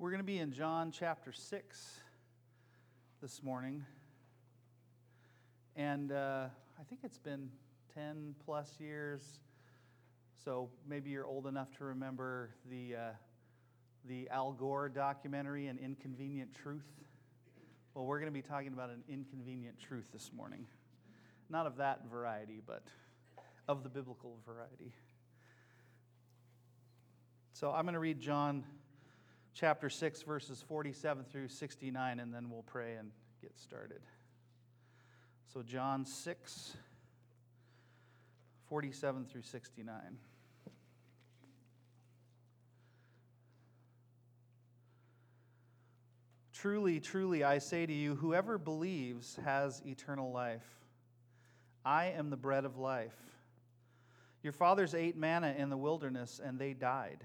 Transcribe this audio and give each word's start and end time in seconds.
We're 0.00 0.10
going 0.10 0.20
to 0.20 0.24
be 0.24 0.38
in 0.38 0.52
John 0.52 0.92
chapter 0.92 1.32
6 1.32 2.00
this 3.20 3.42
morning. 3.42 3.84
And 5.74 6.12
uh, 6.12 6.46
I 6.78 6.84
think 6.88 7.00
it's 7.02 7.18
been 7.18 7.50
10 7.96 8.36
plus 8.44 8.70
years. 8.78 9.40
So 10.44 10.70
maybe 10.88 11.10
you're 11.10 11.26
old 11.26 11.48
enough 11.48 11.76
to 11.78 11.84
remember 11.84 12.50
the, 12.70 12.94
uh, 12.94 13.00
the 14.04 14.28
Al 14.30 14.52
Gore 14.52 14.88
documentary, 14.88 15.66
An 15.66 15.78
Inconvenient 15.78 16.54
Truth. 16.54 16.86
Well, 17.92 18.06
we're 18.06 18.20
going 18.20 18.32
to 18.32 18.40
be 18.40 18.40
talking 18.40 18.72
about 18.72 18.90
an 18.90 19.02
inconvenient 19.08 19.80
truth 19.80 20.12
this 20.12 20.30
morning. 20.32 20.64
Not 21.50 21.66
of 21.66 21.78
that 21.78 22.08
variety, 22.08 22.62
but 22.64 22.84
of 23.66 23.82
the 23.82 23.88
biblical 23.88 24.38
variety. 24.46 24.92
So 27.52 27.72
I'm 27.72 27.82
going 27.82 27.94
to 27.94 27.98
read 27.98 28.20
John 28.20 28.62
chapter 29.58 29.90
6, 29.90 30.22
verses 30.22 30.62
47 30.68 31.24
through 31.24 31.48
69, 31.48 32.20
and 32.20 32.32
then 32.32 32.48
we'll 32.48 32.62
pray 32.62 32.94
and 32.94 33.10
get 33.42 33.58
started. 33.58 34.00
So, 35.52 35.62
John 35.62 36.04
6, 36.04 36.76
47 38.68 39.26
through 39.26 39.42
69. 39.42 39.94
Truly, 46.52 47.00
truly, 47.00 47.42
I 47.42 47.58
say 47.58 47.84
to 47.84 47.92
you, 47.92 48.14
whoever 48.14 48.58
believes 48.58 49.38
has 49.44 49.82
eternal 49.84 50.30
life. 50.30 50.66
I 51.84 52.06
am 52.06 52.30
the 52.30 52.36
bread 52.36 52.64
of 52.64 52.76
life. 52.76 53.16
Your 54.44 54.52
fathers 54.52 54.94
ate 54.94 55.16
manna 55.16 55.52
in 55.58 55.68
the 55.68 55.76
wilderness, 55.76 56.40
and 56.44 56.60
they 56.60 56.74
died. 56.74 57.24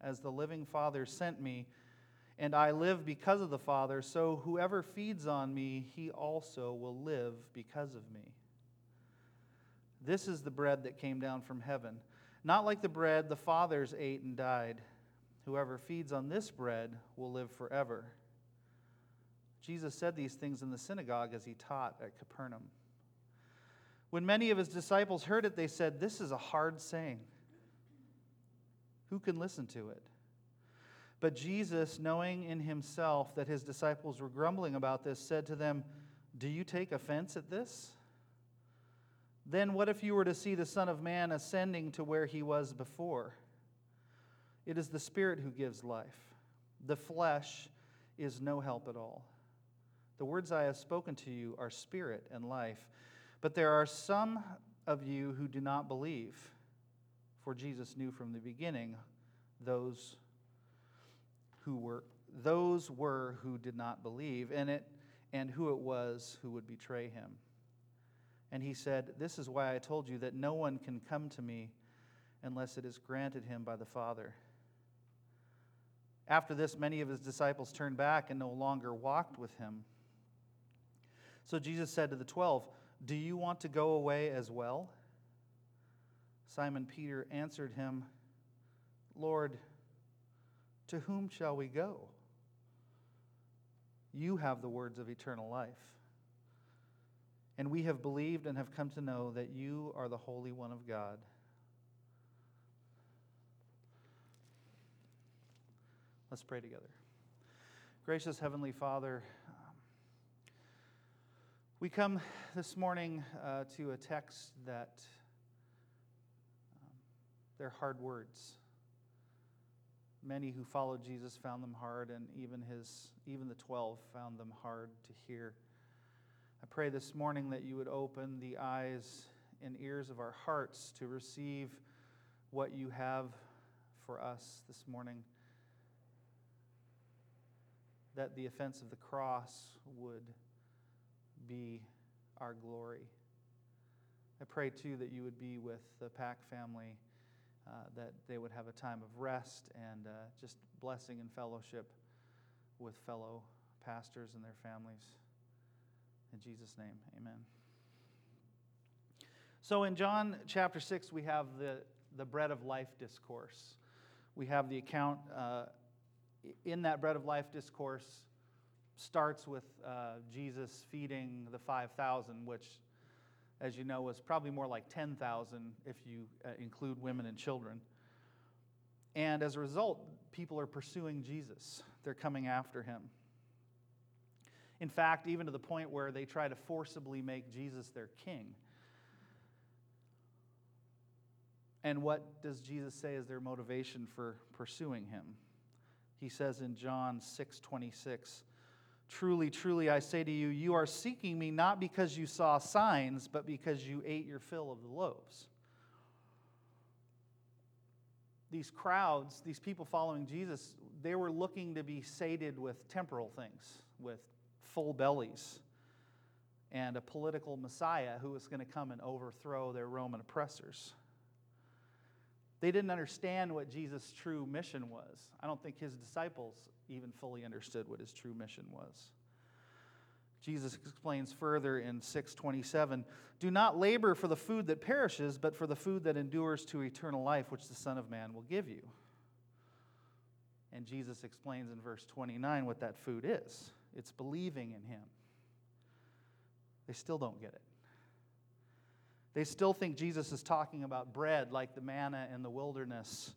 as 0.00 0.20
the 0.20 0.30
living 0.30 0.64
Father 0.64 1.06
sent 1.06 1.40
me, 1.40 1.66
and 2.38 2.54
I 2.54 2.70
live 2.70 3.04
because 3.04 3.40
of 3.40 3.50
the 3.50 3.58
Father, 3.58 4.00
so 4.00 4.40
whoever 4.44 4.82
feeds 4.82 5.26
on 5.26 5.52
me, 5.52 5.88
he 5.96 6.10
also 6.10 6.72
will 6.72 7.02
live 7.02 7.34
because 7.52 7.94
of 7.94 8.02
me. 8.12 8.32
This 10.04 10.28
is 10.28 10.42
the 10.42 10.50
bread 10.50 10.84
that 10.84 10.98
came 10.98 11.18
down 11.18 11.42
from 11.42 11.60
heaven, 11.60 11.96
not 12.44 12.64
like 12.64 12.80
the 12.80 12.88
bread 12.88 13.28
the 13.28 13.36
fathers 13.36 13.94
ate 13.98 14.22
and 14.22 14.36
died. 14.36 14.80
Whoever 15.44 15.78
feeds 15.78 16.12
on 16.12 16.28
this 16.28 16.50
bread 16.50 16.94
will 17.16 17.32
live 17.32 17.50
forever. 17.50 18.04
Jesus 19.62 19.94
said 19.94 20.14
these 20.14 20.34
things 20.34 20.62
in 20.62 20.70
the 20.70 20.78
synagogue 20.78 21.34
as 21.34 21.44
he 21.44 21.54
taught 21.54 21.96
at 22.02 22.18
Capernaum. 22.18 22.64
When 24.10 24.24
many 24.24 24.50
of 24.50 24.58
his 24.58 24.68
disciples 24.68 25.24
heard 25.24 25.44
it, 25.44 25.56
they 25.56 25.66
said, 25.66 26.00
This 26.00 26.20
is 26.20 26.30
a 26.30 26.38
hard 26.38 26.80
saying. 26.80 27.20
Who 29.10 29.18
can 29.18 29.38
listen 29.38 29.66
to 29.68 29.90
it? 29.90 30.02
But 31.20 31.34
Jesus, 31.34 31.98
knowing 31.98 32.44
in 32.44 32.60
himself 32.60 33.34
that 33.34 33.48
his 33.48 33.62
disciples 33.62 34.20
were 34.20 34.28
grumbling 34.28 34.74
about 34.74 35.02
this, 35.02 35.18
said 35.18 35.46
to 35.46 35.56
them, 35.56 35.84
Do 36.36 36.48
you 36.48 36.62
take 36.64 36.92
offense 36.92 37.36
at 37.36 37.50
this? 37.50 37.90
Then 39.44 39.72
what 39.72 39.88
if 39.88 40.04
you 40.04 40.14
were 40.14 40.24
to 40.24 40.34
see 40.34 40.54
the 40.54 40.66
Son 40.66 40.88
of 40.88 41.02
Man 41.02 41.32
ascending 41.32 41.92
to 41.92 42.04
where 42.04 42.26
he 42.26 42.42
was 42.42 42.72
before? 42.72 43.34
It 44.66 44.76
is 44.76 44.88
the 44.88 45.00
Spirit 45.00 45.40
who 45.40 45.50
gives 45.50 45.82
life. 45.82 46.34
The 46.86 46.96
flesh 46.96 47.68
is 48.18 48.40
no 48.40 48.60
help 48.60 48.86
at 48.88 48.96
all. 48.96 49.24
The 50.18 50.24
words 50.24 50.52
I 50.52 50.64
have 50.64 50.76
spoken 50.76 51.14
to 51.16 51.30
you 51.30 51.54
are 51.58 51.70
spirit 51.70 52.26
and 52.32 52.44
life. 52.44 52.78
But 53.40 53.54
there 53.54 53.72
are 53.72 53.86
some 53.86 54.42
of 54.86 55.06
you 55.06 55.34
who 55.38 55.48
do 55.48 55.60
not 55.60 55.88
believe. 55.88 56.36
For 57.48 57.54
Jesus 57.54 57.96
knew 57.96 58.10
from 58.10 58.34
the 58.34 58.40
beginning 58.40 58.94
those 59.64 60.16
who 61.60 61.78
were 61.78 62.04
those 62.42 62.90
were 62.90 63.38
who 63.42 63.56
did 63.56 63.74
not 63.74 64.02
believe 64.02 64.52
in 64.52 64.68
it 64.68 64.86
and 65.32 65.50
who 65.50 65.70
it 65.70 65.78
was 65.78 66.36
who 66.42 66.50
would 66.50 66.66
betray 66.66 67.08
him. 67.08 67.30
And 68.52 68.62
he 68.62 68.74
said, 68.74 69.14
This 69.18 69.38
is 69.38 69.48
why 69.48 69.74
I 69.74 69.78
told 69.78 70.10
you 70.10 70.18
that 70.18 70.34
no 70.34 70.52
one 70.52 70.78
can 70.78 71.00
come 71.08 71.30
to 71.30 71.40
me 71.40 71.70
unless 72.42 72.76
it 72.76 72.84
is 72.84 72.98
granted 72.98 73.46
him 73.46 73.62
by 73.62 73.76
the 73.76 73.86
Father. 73.86 74.34
After 76.28 76.54
this, 76.54 76.76
many 76.76 77.00
of 77.00 77.08
his 77.08 77.20
disciples 77.20 77.72
turned 77.72 77.96
back 77.96 78.28
and 78.28 78.38
no 78.38 78.50
longer 78.50 78.92
walked 78.92 79.38
with 79.38 79.56
him. 79.56 79.84
So 81.46 81.58
Jesus 81.58 81.90
said 81.90 82.10
to 82.10 82.16
the 82.16 82.26
twelve, 82.26 82.68
Do 83.06 83.16
you 83.16 83.38
want 83.38 83.60
to 83.60 83.68
go 83.68 83.92
away 83.92 84.32
as 84.32 84.50
well? 84.50 84.90
Simon 86.48 86.86
Peter 86.86 87.26
answered 87.30 87.72
him, 87.72 88.04
Lord, 89.14 89.58
to 90.88 91.00
whom 91.00 91.28
shall 91.28 91.54
we 91.56 91.68
go? 91.68 92.08
You 94.14 94.38
have 94.38 94.62
the 94.62 94.68
words 94.68 94.98
of 94.98 95.08
eternal 95.08 95.48
life. 95.50 95.68
And 97.58 97.70
we 97.70 97.82
have 97.84 98.00
believed 98.02 98.46
and 98.46 98.56
have 98.56 98.74
come 98.74 98.88
to 98.90 99.00
know 99.00 99.32
that 99.32 99.50
you 99.50 99.92
are 99.96 100.08
the 100.08 100.16
Holy 100.16 100.52
One 100.52 100.72
of 100.72 100.86
God. 100.86 101.18
Let's 106.30 106.42
pray 106.42 106.60
together. 106.60 106.88
Gracious 108.04 108.38
Heavenly 108.38 108.72
Father, 108.72 109.22
we 111.80 111.88
come 111.88 112.20
this 112.54 112.76
morning 112.76 113.24
uh, 113.44 113.64
to 113.76 113.92
a 113.92 113.96
text 113.96 114.52
that 114.66 115.00
they're 117.58 117.74
hard 117.80 118.00
words. 118.00 118.52
Many 120.24 120.50
who 120.50 120.64
followed 120.64 121.04
Jesus 121.04 121.38
found 121.42 121.62
them 121.62 121.74
hard, 121.78 122.10
and 122.10 122.26
even, 122.36 122.62
his, 122.62 123.08
even 123.26 123.48
the 123.48 123.54
12 123.54 123.98
found 124.12 124.38
them 124.38 124.52
hard 124.62 124.90
to 125.04 125.12
hear. 125.26 125.54
I 126.62 126.66
pray 126.70 126.88
this 126.88 127.14
morning 127.14 127.50
that 127.50 127.64
you 127.64 127.76
would 127.76 127.88
open 127.88 128.38
the 128.40 128.58
eyes 128.58 129.22
and 129.64 129.76
ears 129.80 130.10
of 130.10 130.18
our 130.18 130.34
hearts 130.44 130.92
to 130.98 131.06
receive 131.06 131.70
what 132.50 132.72
you 132.72 132.90
have 132.90 133.26
for 134.06 134.20
us 134.20 134.62
this 134.68 134.84
morning. 134.86 135.22
That 138.16 138.34
the 138.34 138.46
offense 138.46 138.82
of 138.82 138.90
the 138.90 138.96
cross 138.96 139.52
would 139.96 140.22
be 141.48 141.80
our 142.40 142.54
glory. 142.54 143.06
I 144.40 144.44
pray 144.44 144.70
too 144.70 144.96
that 144.96 145.12
you 145.12 145.22
would 145.22 145.38
be 145.38 145.58
with 145.58 145.80
the 146.00 146.08
Pack 146.08 146.38
family 146.50 146.96
uh, 147.68 147.72
that 147.96 148.12
they 148.28 148.38
would 148.38 148.50
have 148.50 148.66
a 148.66 148.72
time 148.72 149.00
of 149.02 149.20
rest 149.20 149.64
and 149.74 150.06
uh, 150.06 150.10
just 150.40 150.56
blessing 150.80 151.20
and 151.20 151.30
fellowship 151.32 151.90
with 152.78 152.94
fellow 153.06 153.42
pastors 153.84 154.30
and 154.34 154.42
their 154.42 154.54
families. 154.62 155.02
In 156.32 156.40
Jesus' 156.40 156.74
name, 156.78 156.96
amen. 157.20 157.38
So 159.60 159.84
in 159.84 159.96
John 159.96 160.36
chapter 160.46 160.80
6, 160.80 161.12
we 161.12 161.22
have 161.24 161.46
the, 161.58 161.78
the 162.16 162.24
bread 162.24 162.50
of 162.50 162.64
life 162.64 162.88
discourse. 162.98 163.76
We 164.34 164.46
have 164.46 164.70
the 164.70 164.78
account 164.78 165.18
uh, 165.36 165.66
in 166.64 166.82
that 166.82 167.00
bread 167.00 167.16
of 167.16 167.24
life 167.24 167.52
discourse 167.52 168.22
starts 168.96 169.46
with 169.46 169.64
uh, 169.86 170.14
Jesus 170.32 170.84
feeding 170.90 171.46
the 171.52 171.58
5,000, 171.58 172.34
which 172.44 172.66
as 173.60 173.76
you 173.76 173.84
know, 173.84 174.02
was 174.02 174.20
probably 174.20 174.50
more 174.50 174.66
like 174.66 174.88
10,000 174.92 175.72
if 175.84 175.96
you 176.06 176.26
uh, 176.44 176.50
include 176.58 177.00
women 177.00 177.26
and 177.26 177.36
children. 177.36 177.80
And 179.14 179.42
as 179.42 179.56
a 179.56 179.60
result, 179.60 180.00
people 180.32 180.60
are 180.60 180.66
pursuing 180.66 181.22
Jesus, 181.22 181.82
they're 182.04 182.14
coming 182.14 182.46
after 182.46 182.82
him. 182.82 183.02
In 184.80 184.88
fact, 184.88 185.26
even 185.26 185.46
to 185.46 185.52
the 185.52 185.58
point 185.58 185.90
where 185.90 186.12
they 186.12 186.24
try 186.24 186.46
to 186.46 186.54
forcibly 186.54 187.20
make 187.20 187.52
Jesus 187.52 187.88
their 187.88 188.10
king. 188.24 188.54
And 191.82 192.02
what 192.02 192.42
does 192.42 192.60
Jesus 192.60 192.94
say 192.94 193.14
is 193.14 193.26
their 193.26 193.40
motivation 193.40 194.06
for 194.14 194.36
pursuing 194.56 195.06
him? 195.06 195.22
He 196.20 196.28
says 196.28 196.60
in 196.60 196.76
John 196.76 197.20
6 197.20 197.60
26, 197.60 198.44
Truly, 199.08 199.48
truly, 199.50 199.88
I 199.88 200.00
say 200.00 200.22
to 200.22 200.30
you, 200.30 200.48
you 200.48 200.74
are 200.74 200.86
seeking 200.86 201.38
me 201.38 201.50
not 201.50 201.80
because 201.80 202.16
you 202.16 202.26
saw 202.26 202.58
signs, 202.58 203.26
but 203.26 203.46
because 203.46 203.86
you 203.86 204.02
ate 204.04 204.26
your 204.26 204.38
fill 204.38 204.70
of 204.70 204.82
the 204.82 204.88
loaves. 204.88 205.48
These 208.50 208.70
crowds, 208.70 209.42
these 209.44 209.58
people 209.58 209.84
following 209.84 210.26
Jesus, 210.26 210.74
they 211.02 211.14
were 211.14 211.30
looking 211.30 211.74
to 211.74 211.82
be 211.82 212.02
sated 212.02 212.58
with 212.58 212.86
temporal 212.88 213.30
things, 213.34 213.80
with 213.98 214.20
full 214.60 214.92
bellies, 214.92 215.60
and 216.70 216.96
a 216.96 217.00
political 217.00 217.56
Messiah 217.56 218.18
who 218.20 218.32
was 218.32 218.46
going 218.46 218.60
to 218.60 218.66
come 218.66 218.90
and 218.90 219.00
overthrow 219.00 219.72
their 219.72 219.88
Roman 219.88 220.20
oppressors. 220.20 220.92
They 222.60 222.70
didn't 222.70 222.90
understand 222.90 223.54
what 223.54 223.70
Jesus' 223.70 224.12
true 224.16 224.46
mission 224.46 224.90
was. 224.90 225.30
I 225.42 225.46
don't 225.46 225.62
think 225.62 225.78
his 225.78 225.94
disciples 225.94 226.56
even 226.88 227.12
fully 227.12 227.44
understood 227.44 227.88
what 227.88 228.00
his 228.00 228.12
true 228.12 228.34
mission 228.34 228.64
was. 228.70 229.10
Jesus 230.40 230.74
explains 230.74 231.32
further 231.32 231.78
in 231.78 232.00
627 232.00 233.04
Do 233.40 233.50
not 233.50 233.78
labor 233.78 234.14
for 234.14 234.28
the 234.28 234.36
food 234.36 234.66
that 234.68 234.80
perishes, 234.80 235.36
but 235.36 235.56
for 235.56 235.66
the 235.66 235.76
food 235.76 236.04
that 236.04 236.16
endures 236.16 236.64
to 236.66 236.82
eternal 236.82 237.22
life, 237.22 237.50
which 237.50 237.68
the 237.68 237.74
Son 237.74 237.98
of 237.98 238.10
Man 238.10 238.32
will 238.34 238.42
give 238.42 238.68
you. 238.68 238.82
And 240.72 240.86
Jesus 240.86 241.24
explains 241.24 241.70
in 241.70 241.80
verse 241.80 242.04
29 242.08 242.66
what 242.66 242.80
that 242.80 242.96
food 242.96 243.24
is 243.26 243.70
it's 243.96 244.12
believing 244.12 244.72
in 244.72 244.82
him. 244.82 245.02
They 246.86 246.92
still 246.92 247.18
don't 247.18 247.40
get 247.40 247.52
it. 247.52 247.62
They 249.34 249.44
still 249.44 249.72
think 249.72 249.96
Jesus 249.96 250.32
is 250.32 250.42
talking 250.42 250.84
about 250.84 251.12
bread 251.12 251.52
like 251.52 251.74
the 251.74 251.80
manna 251.80 252.28
in 252.34 252.42
the 252.42 252.50
wilderness 252.50 253.32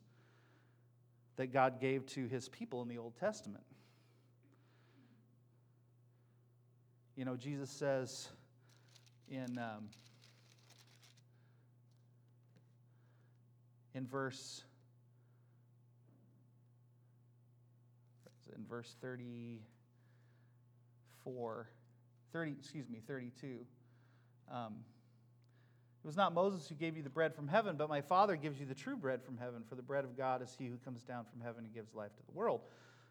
that 1.36 1.52
God 1.52 1.80
gave 1.80 2.06
to 2.06 2.26
his 2.26 2.48
people 2.48 2.82
in 2.82 2.88
the 2.88 2.98
Old 2.98 3.14
Testament. 3.16 3.62
You 7.16 7.24
know, 7.24 7.36
Jesus 7.36 7.70
says 7.70 8.28
in, 9.28 9.58
um, 9.58 9.88
in 13.94 14.06
verse 14.06 14.64
in 18.54 18.66
verse 18.66 18.94
34 19.00 21.68
30 22.32 22.56
excuse 22.58 22.88
me 22.88 23.00
32 23.06 23.58
um, 24.50 24.74
it 26.02 26.06
was 26.06 26.16
not 26.16 26.34
Moses 26.34 26.68
who 26.68 26.74
gave 26.74 26.96
you 26.96 27.02
the 27.04 27.10
bread 27.10 27.32
from 27.32 27.46
heaven, 27.46 27.76
but 27.76 27.88
my 27.88 28.00
Father 28.00 28.34
gives 28.34 28.58
you 28.58 28.66
the 28.66 28.74
true 28.74 28.96
bread 28.96 29.22
from 29.22 29.38
heaven, 29.38 29.62
for 29.68 29.76
the 29.76 29.82
bread 29.82 30.02
of 30.02 30.16
God 30.16 30.42
is 30.42 30.52
he 30.58 30.66
who 30.66 30.76
comes 30.78 31.04
down 31.04 31.24
from 31.30 31.40
heaven 31.40 31.64
and 31.64 31.72
gives 31.72 31.94
life 31.94 32.14
to 32.16 32.26
the 32.26 32.32
world. 32.32 32.60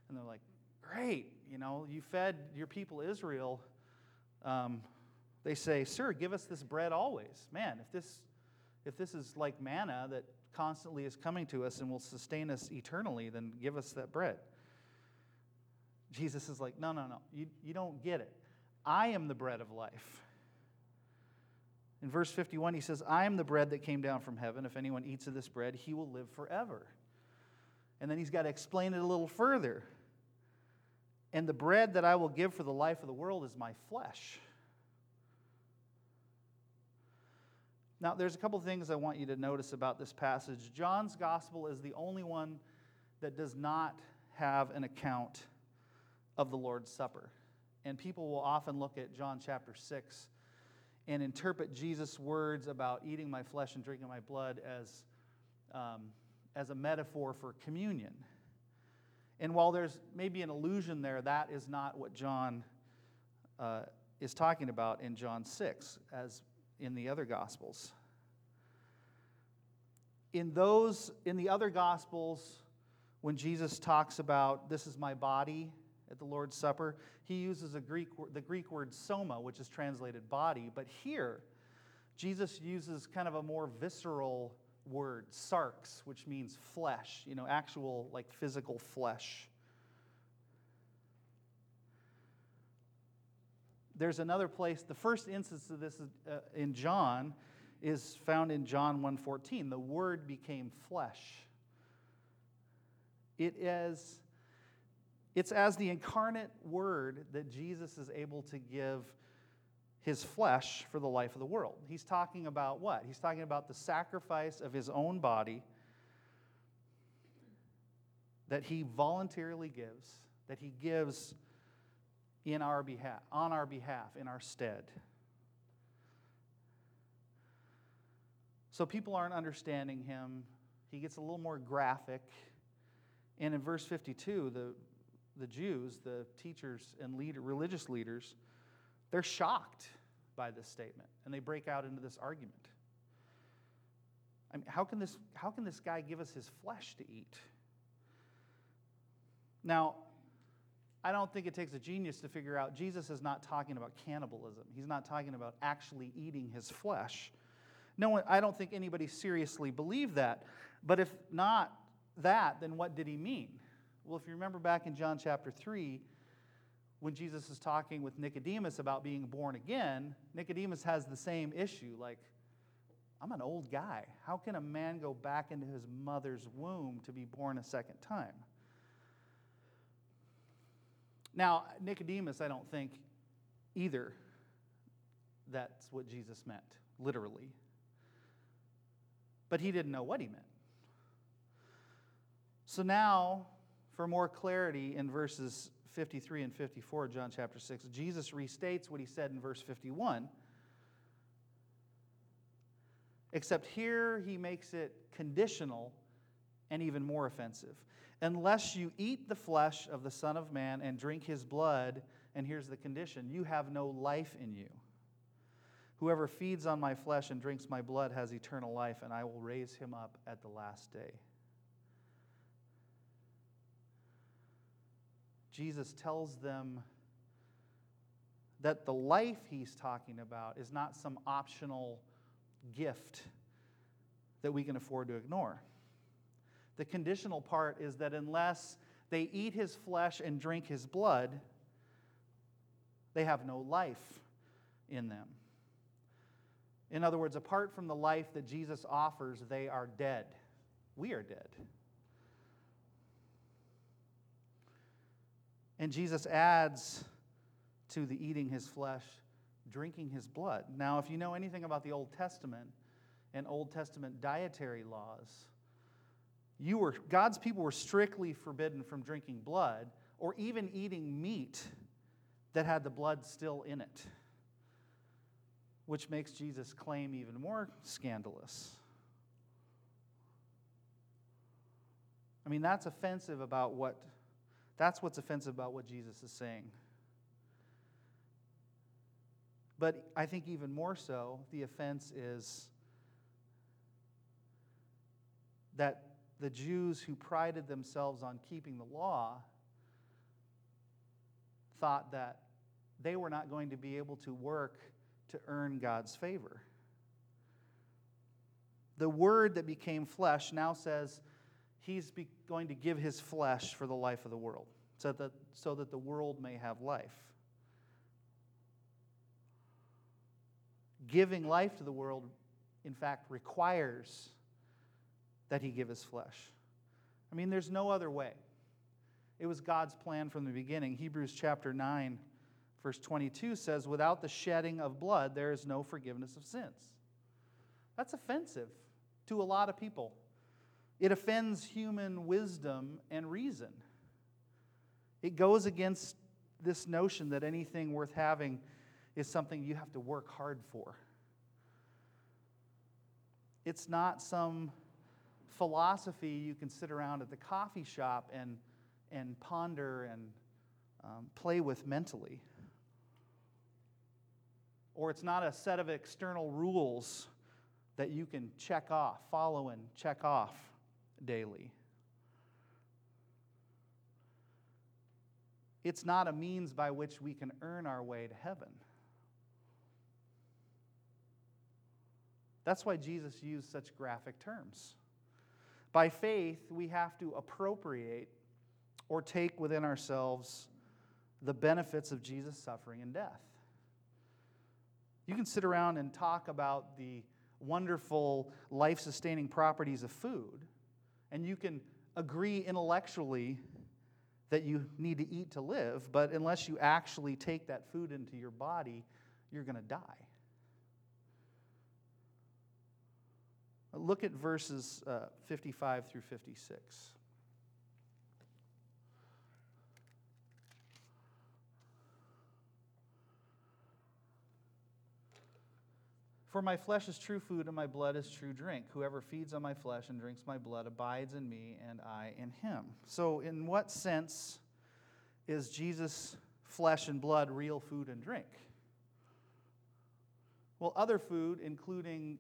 And 0.10 0.18
they're 0.18 0.26
like, 0.26 0.42
Great, 0.82 1.32
you 1.50 1.58
know, 1.58 1.86
you 1.90 2.02
fed 2.02 2.36
your 2.54 2.68
people 2.68 3.00
Israel. 3.00 3.62
Um, 4.44 4.82
they 5.46 5.56
say, 5.56 5.86
Sir, 5.86 6.12
give 6.12 6.34
us 6.34 6.44
this 6.44 6.64
bread 6.64 6.92
always. 6.92 7.48
Man, 7.54 7.78
if 7.80 7.90
this, 7.94 8.20
if 8.86 8.98
this 8.98 9.14
is 9.14 9.38
like 9.38 9.62
manna 9.62 10.08
that 10.12 10.26
constantly 10.52 11.06
is 11.06 11.16
coming 11.16 11.46
to 11.46 11.64
us 11.64 11.80
and 11.80 11.90
will 11.90 12.00
sustain 12.00 12.50
us 12.50 12.70
eternally, 12.74 13.30
then 13.30 13.54
give 13.62 13.78
us 13.78 13.94
that 13.94 14.12
bread. 14.12 14.36
Jesus 16.12 16.50
is 16.50 16.60
like, 16.60 16.78
No, 16.78 16.92
no, 16.92 17.08
no, 17.08 17.20
you, 17.32 17.46
you 17.64 17.74
don't 17.74 18.04
get 18.04 18.20
it. 18.20 18.34
I 18.86 19.10
am 19.10 19.30
the 19.30 19.36
bread 19.36 19.62
of 19.62 19.72
life. 19.72 20.22
In 22.03 22.09
verse 22.09 22.31
51, 22.31 22.74
he 22.74 22.81
says, 22.81 23.03
I 23.07 23.25
am 23.25 23.38
the 23.38 23.44
bread 23.44 23.69
that 23.69 23.83
came 23.83 24.01
down 24.01 24.21
from 24.21 24.38
heaven. 24.38 24.65
If 24.65 24.75
anyone 24.75 25.03
eats 25.06 25.27
of 25.27 25.33
this 25.33 25.48
bread, 25.48 25.75
he 25.75 25.94
will 25.94 26.09
live 26.09 26.30
forever. 26.31 26.88
And 28.00 28.09
then 28.09 28.18
he's 28.18 28.31
got 28.31 28.44
to 28.44 28.50
explain 28.50 28.94
it 28.94 29.00
a 29.00 29.06
little 29.06 29.27
further. 29.27 29.83
And 31.31 31.48
the 31.48 31.53
bread 31.53 31.94
that 31.94 32.03
I 32.03 32.15
will 32.15 32.30
give 32.30 32.53
for 32.53 32.63
the 32.63 32.74
life 32.74 33.01
of 33.01 33.07
the 33.07 33.13
world 33.13 33.45
is 33.45 33.51
my 33.56 33.74
flesh. 33.89 34.39
Now, 38.00 38.15
there's 38.15 38.33
a 38.33 38.39
couple 38.39 38.59
things 38.59 38.89
I 38.89 38.95
want 38.95 39.19
you 39.19 39.27
to 39.27 39.36
notice 39.36 39.74
about 39.74 40.00
this 40.00 40.12
passage. 40.12 40.71
John's 40.74 41.15
gospel 41.15 41.68
is 41.68 41.81
the 41.81 41.94
only 41.94 42.24
one 42.24 42.59
that 43.21 43.38
does 43.38 43.56
not 43.56 44.00
have 44.33 44.71
an 44.71 44.83
account 44.83 45.44
of 46.36 46.50
the 46.50 46.57
Lord's 46.57 46.89
Supper. 46.89 47.30
And 47.86 47.95
people 47.95 48.27
will 48.31 48.39
often 48.39 48.80
look 48.80 48.97
at 48.97 49.15
John 49.15 49.39
chapter 49.44 49.75
6 49.75 50.27
and 51.07 51.21
interpret 51.24 51.74
Jesus' 51.74 52.19
words 52.19 52.68
about 52.68 53.01
eating 53.06 53.30
my 53.30 53.44
flesh 53.44 53.75
and 53.75 53.83
drinking 53.83 54.07
my 54.07 54.19
blood 54.19 54.62
as, 54.65 55.03
um, 55.74 56.09
as 56.56 56.69
a 56.69 56.75
metaphor 56.75 57.33
for 57.33 57.56
communion. 57.63 58.13
And 59.39 59.53
while 59.53 59.71
there's 59.71 59.98
maybe 60.15 60.42
an 60.44 60.50
allusion 60.50 61.01
there, 61.01 61.21
that 61.24 61.50
is 61.51 61.68
not 61.68 61.98
what 61.98 62.13
John 62.13 62.63
uh, 63.59 63.81
is 64.19 64.33
talking 64.33 64.69
about 64.69 65.01
in 65.01 65.15
John 65.15 65.45
6, 65.45 66.00
as 66.13 66.42
in 66.80 66.94
the 66.94 67.09
other 67.09 67.25
Gospels. 67.25 67.92
In 70.33 70.54
those, 70.54 71.12
in 71.25 71.36
the 71.36 71.50
other 71.50 71.69
Gospels, 71.69 72.63
when 73.21 73.36
Jesus 73.36 73.80
talks 73.80 74.19
about 74.19 74.69
this 74.69 74.88
is 74.88 74.97
my 74.97 75.13
body 75.13 75.71
at 76.12 76.19
the 76.19 76.25
Lord's 76.25 76.56
Supper, 76.56 76.96
he 77.24 77.36
uses 77.36 77.74
a 77.74 77.80
Greek, 77.80 78.10
the 78.34 78.42
Greek 78.42 78.72
word 78.72 78.94
soma, 78.94 79.40
which 79.40 79.60
is 79.60 79.68
translated 79.68 80.30
body. 80.30 80.69
But 80.74 80.88
here, 80.88 81.42
Jesus 82.18 82.60
uses 82.62 83.08
kind 83.08 83.28
of 83.28 83.36
a 83.36 83.42
more 83.42 83.69
visceral 83.80 84.54
word, 84.86 85.25
sarx, 85.31 86.02
which 86.06 86.28
means 86.28 86.58
flesh, 86.74 87.24
you 87.25 87.36
know, 87.36 87.48
actual, 87.48 88.10
like 88.12 88.30
physical 88.30 88.78
flesh. 88.78 89.48
There's 93.96 94.19
another 94.19 94.48
place, 94.48 94.81
the 94.81 94.96
first 94.96 95.28
instance 95.28 95.69
of 95.69 95.80
this 95.80 95.98
uh, 96.30 96.40
in 96.56 96.74
John 96.74 97.34
is 97.81 98.18
found 98.25 98.52
in 98.52 98.66
John 98.66 99.02
1:14. 99.02 99.69
The 99.69 99.80
word 99.80 100.28
became 100.28 100.72
flesh. 100.90 101.46
It 103.38 103.56
is 103.60 104.19
it's 105.36 105.51
as 105.51 105.78
the 105.78 105.89
incarnate 105.89 106.50
word 106.63 107.25
that 107.31 107.50
Jesus 107.50 107.98
is 107.98 108.10
able 108.13 108.42
to 108.44 108.57
give 108.57 109.01
his 110.01 110.24
flesh 110.24 110.86
for 110.92 111.00
the 111.00 111.07
life 111.07 111.33
of 111.33 111.39
the 111.39 111.45
world. 111.45 111.75
He's 111.88 112.04
talking 112.04 112.48
about 112.48 112.81
what? 112.81 113.04
He's 113.07 113.19
talking 113.19 113.44
about 113.44 113.68
the 113.68 113.73
sacrifice 113.73 114.59
of 114.59 114.73
his 114.73 114.90
own 114.90 115.19
body 115.19 115.64
that 118.50 118.64
he 118.64 118.83
voluntarily 118.97 119.69
gives, 119.69 120.09
that 120.50 120.57
he 120.59 120.73
gives 120.81 121.33
in 122.44 122.61
our 122.61 122.83
behalf, 122.83 123.21
on 123.31 123.54
our 123.54 123.66
behalf, 123.66 124.09
in 124.19 124.28
our 124.28 124.40
stead. 124.40 124.83
So 128.71 128.85
people 128.85 129.16
aren't 129.16 129.33
understanding 129.33 130.02
him. 130.02 130.44
He 130.90 131.00
gets 131.00 131.18
a 131.18 131.21
little 131.21 131.38
more 131.38 131.57
graphic. 131.57 132.23
And 133.40 133.54
in 133.54 133.61
verse 133.61 133.85
52, 133.85 134.52
the 134.54 134.73
the 135.40 135.47
Jews, 135.47 136.00
the 136.04 136.26
teachers 136.42 136.81
and 137.02 137.18
leader, 137.18 137.42
religious 137.42 137.90
leaders, 137.90 138.35
they're 139.11 139.23
shocked 139.23 139.85
by 140.35 140.52
this 140.52 140.68
statement 140.68 141.09
and 141.26 141.33
they 141.33 141.40
break 141.40 141.68
out 141.68 141.85
into 141.85 142.02
this 142.02 142.18
argument. 142.21 142.54
I 144.54 144.57
mean, 144.57 144.66
how 144.68 144.83
can 144.83 145.00
this, 145.00 145.18
how 145.33 145.50
can 145.50 145.64
this 145.64 145.80
guy 145.80 146.02
give 146.02 146.19
us 146.19 146.31
his 146.31 146.50
flesh 146.64 146.95
to 146.97 147.04
eat? 147.09 147.38
Now, 149.64 149.95
I 151.04 151.11
don't 151.11 151.31
think 151.33 151.47
it 151.47 151.54
takes 151.54 151.73
a 151.73 151.80
genius 151.80 152.19
to 152.21 152.28
figure 152.28 152.57
out 152.57 152.76
Jesus 152.76 153.09
is 153.09 153.21
not 153.21 153.44
talking 153.44 153.78
about 153.78 153.94
cannibalism. 154.06 154.64
He's 154.76 154.88
not 154.88 155.06
talking 155.06 155.33
about 155.33 155.56
actually 155.61 156.11
eating 156.16 156.50
his 156.54 156.69
flesh. 156.69 157.31
No 157.97 158.21
I 158.28 158.40
don't 158.40 158.57
think 158.57 158.71
anybody 158.73 159.07
seriously 159.07 159.71
believed 159.71 160.16
that. 160.16 160.44
But 160.83 161.00
if 161.00 161.09
not 161.31 161.71
that, 162.18 162.57
then 162.61 162.78
what 162.78 162.95
did 162.95 163.07
he 163.07 163.18
mean? 163.18 163.50
Well, 164.06 164.18
if 164.18 164.28
you 164.28 164.34
remember 164.34 164.60
back 164.60 164.88
in 164.88 164.96
John 164.96 165.18
chapter 165.18 165.52
3, 165.52 166.02
when 167.00 167.16
Jesus 167.16 167.50
is 167.50 167.58
talking 167.60 168.02
with 168.02 168.18
Nicodemus 168.20 168.80
about 168.80 169.04
being 169.04 169.24
born 169.24 169.56
again, 169.56 170.16
Nicodemus 170.34 170.84
has 170.84 171.06
the 171.06 171.16
same 171.16 171.54
issue. 171.56 171.96
Like, 172.00 172.20
I'm 173.22 173.31
an 173.31 173.42
old 173.42 173.72
guy. 173.72 174.06
How 174.26 174.38
can 174.38 174.56
a 174.56 174.62
man 174.62 175.00
go 175.00 175.14
back 175.14 175.52
into 175.52 175.68
his 175.68 175.84
mother's 176.04 176.48
womb 176.56 177.02
to 177.06 177.12
be 177.12 177.26
born 177.26 177.58
a 177.58 177.64
second 177.64 177.96
time? 178.08 178.34
Now, 181.36 181.64
Nicodemus, 181.80 182.42
I 182.42 182.48
don't 182.48 182.70
think 182.70 182.92
either 183.76 184.14
that's 185.52 185.88
what 185.92 186.08
Jesus 186.08 186.44
meant, 186.46 186.60
literally. 187.00 187.54
But 189.50 189.60
he 189.60 189.72
didn't 189.72 189.92
know 189.92 190.04
what 190.04 190.20
he 190.20 190.28
meant. 190.28 190.40
So 192.66 192.84
now 192.84 193.48
for 194.02 194.08
more 194.08 194.28
clarity 194.28 194.96
in 194.96 195.12
verses 195.12 195.70
53 195.92 196.42
and 196.42 196.56
54, 196.56 197.08
John 197.10 197.30
chapter 197.30 197.60
6, 197.60 197.84
Jesus 197.92 198.31
restates 198.31 198.90
what 198.90 199.00
he 199.00 199.06
said 199.06 199.30
in 199.30 199.40
verse 199.40 199.62
51. 199.62 200.28
Except 203.31 203.68
here 203.68 204.24
he 204.26 204.40
makes 204.40 204.74
it 204.74 204.96
conditional 205.16 205.94
and 206.72 206.81
even 206.81 207.06
more 207.06 207.28
offensive. 207.28 207.76
Unless 208.24 208.76
you 208.76 208.92
eat 208.98 209.30
the 209.30 209.36
flesh 209.36 209.88
of 209.92 210.02
the 210.02 210.10
Son 210.10 210.36
of 210.36 210.52
Man 210.52 210.81
and 210.81 210.98
drink 210.98 211.24
his 211.24 211.44
blood, 211.44 212.02
and 212.34 212.48
here's 212.48 212.66
the 212.66 212.78
condition 212.78 213.30
you 213.30 213.44
have 213.44 213.72
no 213.72 213.86
life 213.86 214.36
in 214.42 214.56
you. 214.56 214.70
Whoever 216.00 216.28
feeds 216.28 216.66
on 216.66 216.80
my 216.80 216.96
flesh 216.96 217.30
and 217.30 217.40
drinks 217.40 217.70
my 217.70 217.84
blood 217.84 218.12
has 218.14 218.34
eternal 218.34 218.74
life, 218.74 218.98
and 219.04 219.14
I 219.14 219.26
will 219.26 219.40
raise 219.40 219.76
him 219.76 219.94
up 219.94 220.18
at 220.26 220.42
the 220.42 220.48
last 220.48 220.92
day. 220.92 221.20
Jesus 225.52 225.94
tells 225.94 226.36
them 226.38 226.81
that 228.62 228.86
the 228.86 228.94
life 228.94 229.40
he's 229.50 229.76
talking 229.76 230.20
about 230.20 230.58
is 230.58 230.72
not 230.72 230.96
some 230.96 231.20
optional 231.26 232.00
gift 232.76 233.24
that 234.42 234.52
we 234.52 234.64
can 234.64 234.76
afford 234.76 235.08
to 235.08 235.16
ignore. 235.16 235.62
The 236.78 236.86
conditional 236.86 237.42
part 237.42 237.78
is 237.80 237.98
that 237.98 238.14
unless 238.14 238.78
they 239.10 239.30
eat 239.34 239.54
his 239.54 239.76
flesh 239.76 240.22
and 240.24 240.40
drink 240.40 240.68
his 240.68 240.86
blood, 240.86 241.40
they 243.14 243.26
have 243.26 243.46
no 243.46 243.60
life 243.60 243.98
in 244.90 245.10
them. 245.10 245.28
In 246.92 247.04
other 247.04 247.18
words, 247.18 247.36
apart 247.36 247.74
from 247.74 247.88
the 247.88 247.96
life 247.96 248.34
that 248.34 248.48
Jesus 248.48 248.86
offers, 248.90 249.44
they 249.50 249.68
are 249.68 249.90
dead. 249.98 250.26
We 250.96 251.14
are 251.14 251.24
dead. 251.24 251.48
And 255.81 255.92
Jesus 255.92 256.28
adds 256.28 257.04
to 257.90 258.06
the 258.06 258.23
eating 258.23 258.47
his 258.50 258.68
flesh, 258.68 259.04
drinking 259.71 260.11
his 260.11 260.28
blood. 260.28 260.66
Now, 260.78 261.00
if 261.00 261.09
you 261.09 261.18
know 261.18 261.33
anything 261.33 261.64
about 261.64 261.83
the 261.83 261.92
Old 261.92 262.14
Testament 262.16 262.68
and 263.33 263.47
Old 263.47 263.71
Testament 263.73 264.21
dietary 264.21 264.83
laws, 264.83 265.47
you 266.59 266.78
were, 266.78 266.94
God's 267.09 267.40
people 267.40 267.64
were 267.64 267.71
strictly 267.71 268.31
forbidden 268.31 268.83
from 268.83 269.02
drinking 269.02 269.40
blood 269.40 269.88
or 270.19 270.35
even 270.38 270.69
eating 270.69 271.19
meat 271.19 271.59
that 272.54 272.68
had 272.68 272.83
the 272.83 272.92
blood 272.92 273.26
still 273.26 273.64
in 273.64 273.81
it, 273.81 274.06
which 275.88 276.11
makes 276.11 276.30
Jesus' 276.31 276.73
claim 276.73 277.16
even 277.16 277.42
more 277.42 277.69
scandalous. 277.81 278.69
I 282.45 282.50
mean, 282.50 282.61
that's 282.61 282.85
offensive 282.85 283.42
about 283.42 283.73
what, 283.73 284.00
that's 284.81 285.04
what's 285.04 285.19
offensive 285.19 285.54
about 285.54 285.73
what 285.73 285.85
Jesus 285.85 286.23
is 286.23 286.31
saying. 286.31 286.64
But 289.78 290.09
I 290.16 290.26
think 290.26 290.47
even 290.47 290.73
more 290.73 290.95
so, 290.95 291.42
the 291.52 291.61
offense 291.61 292.11
is 292.16 292.68
that 295.78 296.04
the 296.40 296.50
Jews 296.50 297.00
who 297.00 297.16
prided 297.16 297.68
themselves 297.68 298.23
on 298.23 298.40
keeping 298.50 298.80
the 298.80 298.83
law 298.83 299.44
thought 301.80 302.11
that 302.11 302.40
they 303.04 303.16
were 303.16 303.30
not 303.30 303.52
going 303.52 303.69
to 303.69 303.78
be 303.78 303.97
able 303.97 304.16
to 304.18 304.33
work 304.33 304.80
to 305.30 305.40
earn 305.47 305.78
God's 305.78 306.16
favor. 306.16 306.64
The 308.97 309.09
word 309.09 309.56
that 309.56 309.68
became 309.68 310.07
flesh 310.07 310.54
now 310.54 310.73
says 310.73 311.21
he's 311.81 312.11
going 312.47 312.68
to 312.68 312.76
give 312.76 312.97
his 312.97 313.19
flesh 313.19 313.73
for 313.73 313.88
the 313.88 313.94
life 313.94 314.26
of 314.26 314.31
the 314.31 314.38
world, 314.38 314.68
so 314.97 315.11
that, 315.11 315.31
so 315.54 315.76
that 315.76 315.92
the 315.92 315.97
world 315.97 316.42
may 316.42 316.56
have 316.61 316.81
life. 316.81 317.11
Giving 321.07 321.47
life 321.47 321.76
to 321.78 321.83
the 321.83 321.92
world, 321.92 322.28
in 322.85 322.94
fact, 322.94 323.30
requires 323.30 324.30
that 325.50 325.61
he 325.61 325.69
give 325.69 325.90
his 325.90 326.04
flesh. 326.04 326.38
I 327.31 327.35
mean, 327.35 327.50
there's 327.50 327.69
no 327.69 327.90
other 327.90 328.09
way. 328.09 328.31
It 329.40 329.47
was 329.47 329.59
God's 329.59 329.94
plan 329.95 330.30
from 330.30 330.45
the 330.45 330.52
beginning. 330.52 330.95
Hebrews 330.95 331.33
chapter 331.35 331.73
9, 331.73 332.19
verse 332.83 333.00
22 333.00 333.56
says, 333.56 333.88
Without 333.88 334.21
the 334.21 334.28
shedding 334.28 334.80
of 334.80 335.00
blood, 335.00 335.33
there 335.33 335.52
is 335.52 335.66
no 335.66 335.83
forgiveness 335.83 336.38
of 336.38 336.45
sins. 336.45 336.94
That's 337.97 338.14
offensive 338.14 338.69
to 339.28 339.42
a 339.42 339.44
lot 339.44 339.68
of 339.68 339.78
people. 339.78 340.14
It 341.02 341.12
offends 341.12 341.66
human 341.66 342.28
wisdom 342.28 343.00
and 343.10 343.30
reason. 343.30 343.74
It 345.24 345.36
goes 345.36 345.66
against 345.66 346.16
this 346.64 346.88
notion 346.88 347.31
that 347.31 347.44
anything 347.44 347.94
worth 347.94 348.14
having 348.14 348.60
is 349.16 349.28
something 349.28 349.64
you 349.64 349.74
have 349.74 349.92
to 349.94 350.00
work 350.00 350.30
hard 350.30 350.60
for. 350.72 350.96
It's 353.66 353.90
not 353.90 354.22
some 354.22 354.72
philosophy 355.58 356.30
you 356.30 356.54
can 356.54 356.70
sit 356.70 356.92
around 356.92 357.24
at 357.24 357.31
the 357.31 357.36
coffee 357.36 357.84
shop 357.84 358.30
and, 358.31 358.58
and 359.12 359.40
ponder 359.40 360.04
and 360.04 360.22
um, 361.04 361.26
play 361.34 361.62
with 361.62 361.88
mentally. 361.88 362.40
Or 364.94 365.10
it's 365.10 365.24
not 365.24 365.44
a 365.44 365.52
set 365.52 365.80
of 365.80 365.90
external 365.90 366.52
rules 366.52 367.28
that 367.98 368.12
you 368.12 368.28
can 368.28 368.52
check 368.60 368.92
off, 368.92 369.20
follow 369.31 369.70
and 369.70 369.81
check 369.96 370.24
off 370.24 370.70
daily. 371.25 371.71
It's 375.83 376.06
not 376.06 376.28
a 376.28 376.31
means 376.31 376.71
by 376.71 376.92
which 376.92 377.21
we 377.21 377.33
can 377.33 377.51
earn 377.61 377.87
our 377.87 378.04
way 378.04 378.28
to 378.28 378.35
heaven. 378.35 378.69
That's 382.63 382.85
why 382.85 382.97
Jesus 382.97 383.42
used 383.42 383.71
such 383.71 383.95
graphic 383.97 384.40
terms. 384.40 384.95
By 385.92 386.09
faith, 386.09 386.59
we 386.69 386.87
have 386.90 387.18
to 387.19 387.33
appropriate 387.35 388.30
or 389.09 389.21
take 389.21 389.59
within 389.59 389.83
ourselves 389.83 390.68
the 391.42 391.54
benefits 391.54 392.11
of 392.11 392.21
Jesus' 392.21 392.57
suffering 392.57 393.01
and 393.01 393.13
death. 393.13 393.42
You 395.25 395.35
can 395.35 395.45
sit 395.45 395.63
around 395.63 395.97
and 395.97 396.13
talk 396.13 396.47
about 396.47 396.97
the 396.97 397.23
wonderful 397.59 398.51
life 398.69 398.99
sustaining 398.99 399.47
properties 399.47 400.04
of 400.04 400.11
food, 400.11 400.66
and 401.31 401.45
you 401.45 401.56
can 401.56 401.81
agree 402.16 402.59
intellectually 402.59 403.57
that 404.50 404.64
you 404.64 404.85
need 404.97 405.18
to 405.18 405.33
eat 405.33 405.52
to 405.52 405.61
live, 405.61 406.11
but 406.11 406.33
unless 406.33 406.68
you 406.68 406.78
actually 406.80 407.35
take 407.35 407.68
that 407.68 407.92
food 407.92 408.11
into 408.11 408.35
your 408.35 408.52
body, 408.52 409.06
you're 409.52 409.64
going 409.64 409.78
to 409.78 409.81
die. 409.81 409.97
Look 413.94 414.23
at 414.23 414.31
verses 414.31 415.04
uh, 415.07 415.26
55 415.47 416.09
through 416.11 416.21
56. 416.30 416.80
For 426.52 426.62
my 426.62 426.76
flesh 426.76 427.08
is 427.08 427.18
true 427.18 427.40
food 427.40 427.68
and 427.68 427.76
my 427.76 427.88
blood 427.88 428.18
is 428.18 428.30
true 428.30 428.52
drink. 428.52 428.86
Whoever 428.94 429.22
feeds 429.22 429.54
on 429.54 429.62
my 429.62 429.74
flesh 429.74 430.10
and 430.10 430.20
drinks 430.20 430.42
my 430.46 430.58
blood 430.58 430.86
abides 430.86 431.34
in 431.34 431.48
me 431.48 431.78
and 431.90 432.02
I 432.02 432.34
in 432.38 432.52
him. 432.62 432.84
So, 433.08 433.40
in 433.40 433.68
what 433.68 433.90
sense 433.90 434.60
is 435.48 435.70
Jesus' 435.70 436.36
flesh 436.66 437.08
and 437.08 437.22
blood 437.22 437.50
real 437.50 437.80
food 437.80 438.10
and 438.10 438.22
drink? 438.22 438.46
Well, 440.80 440.92
other 440.98 441.20
food, 441.20 441.60
including 441.64 442.38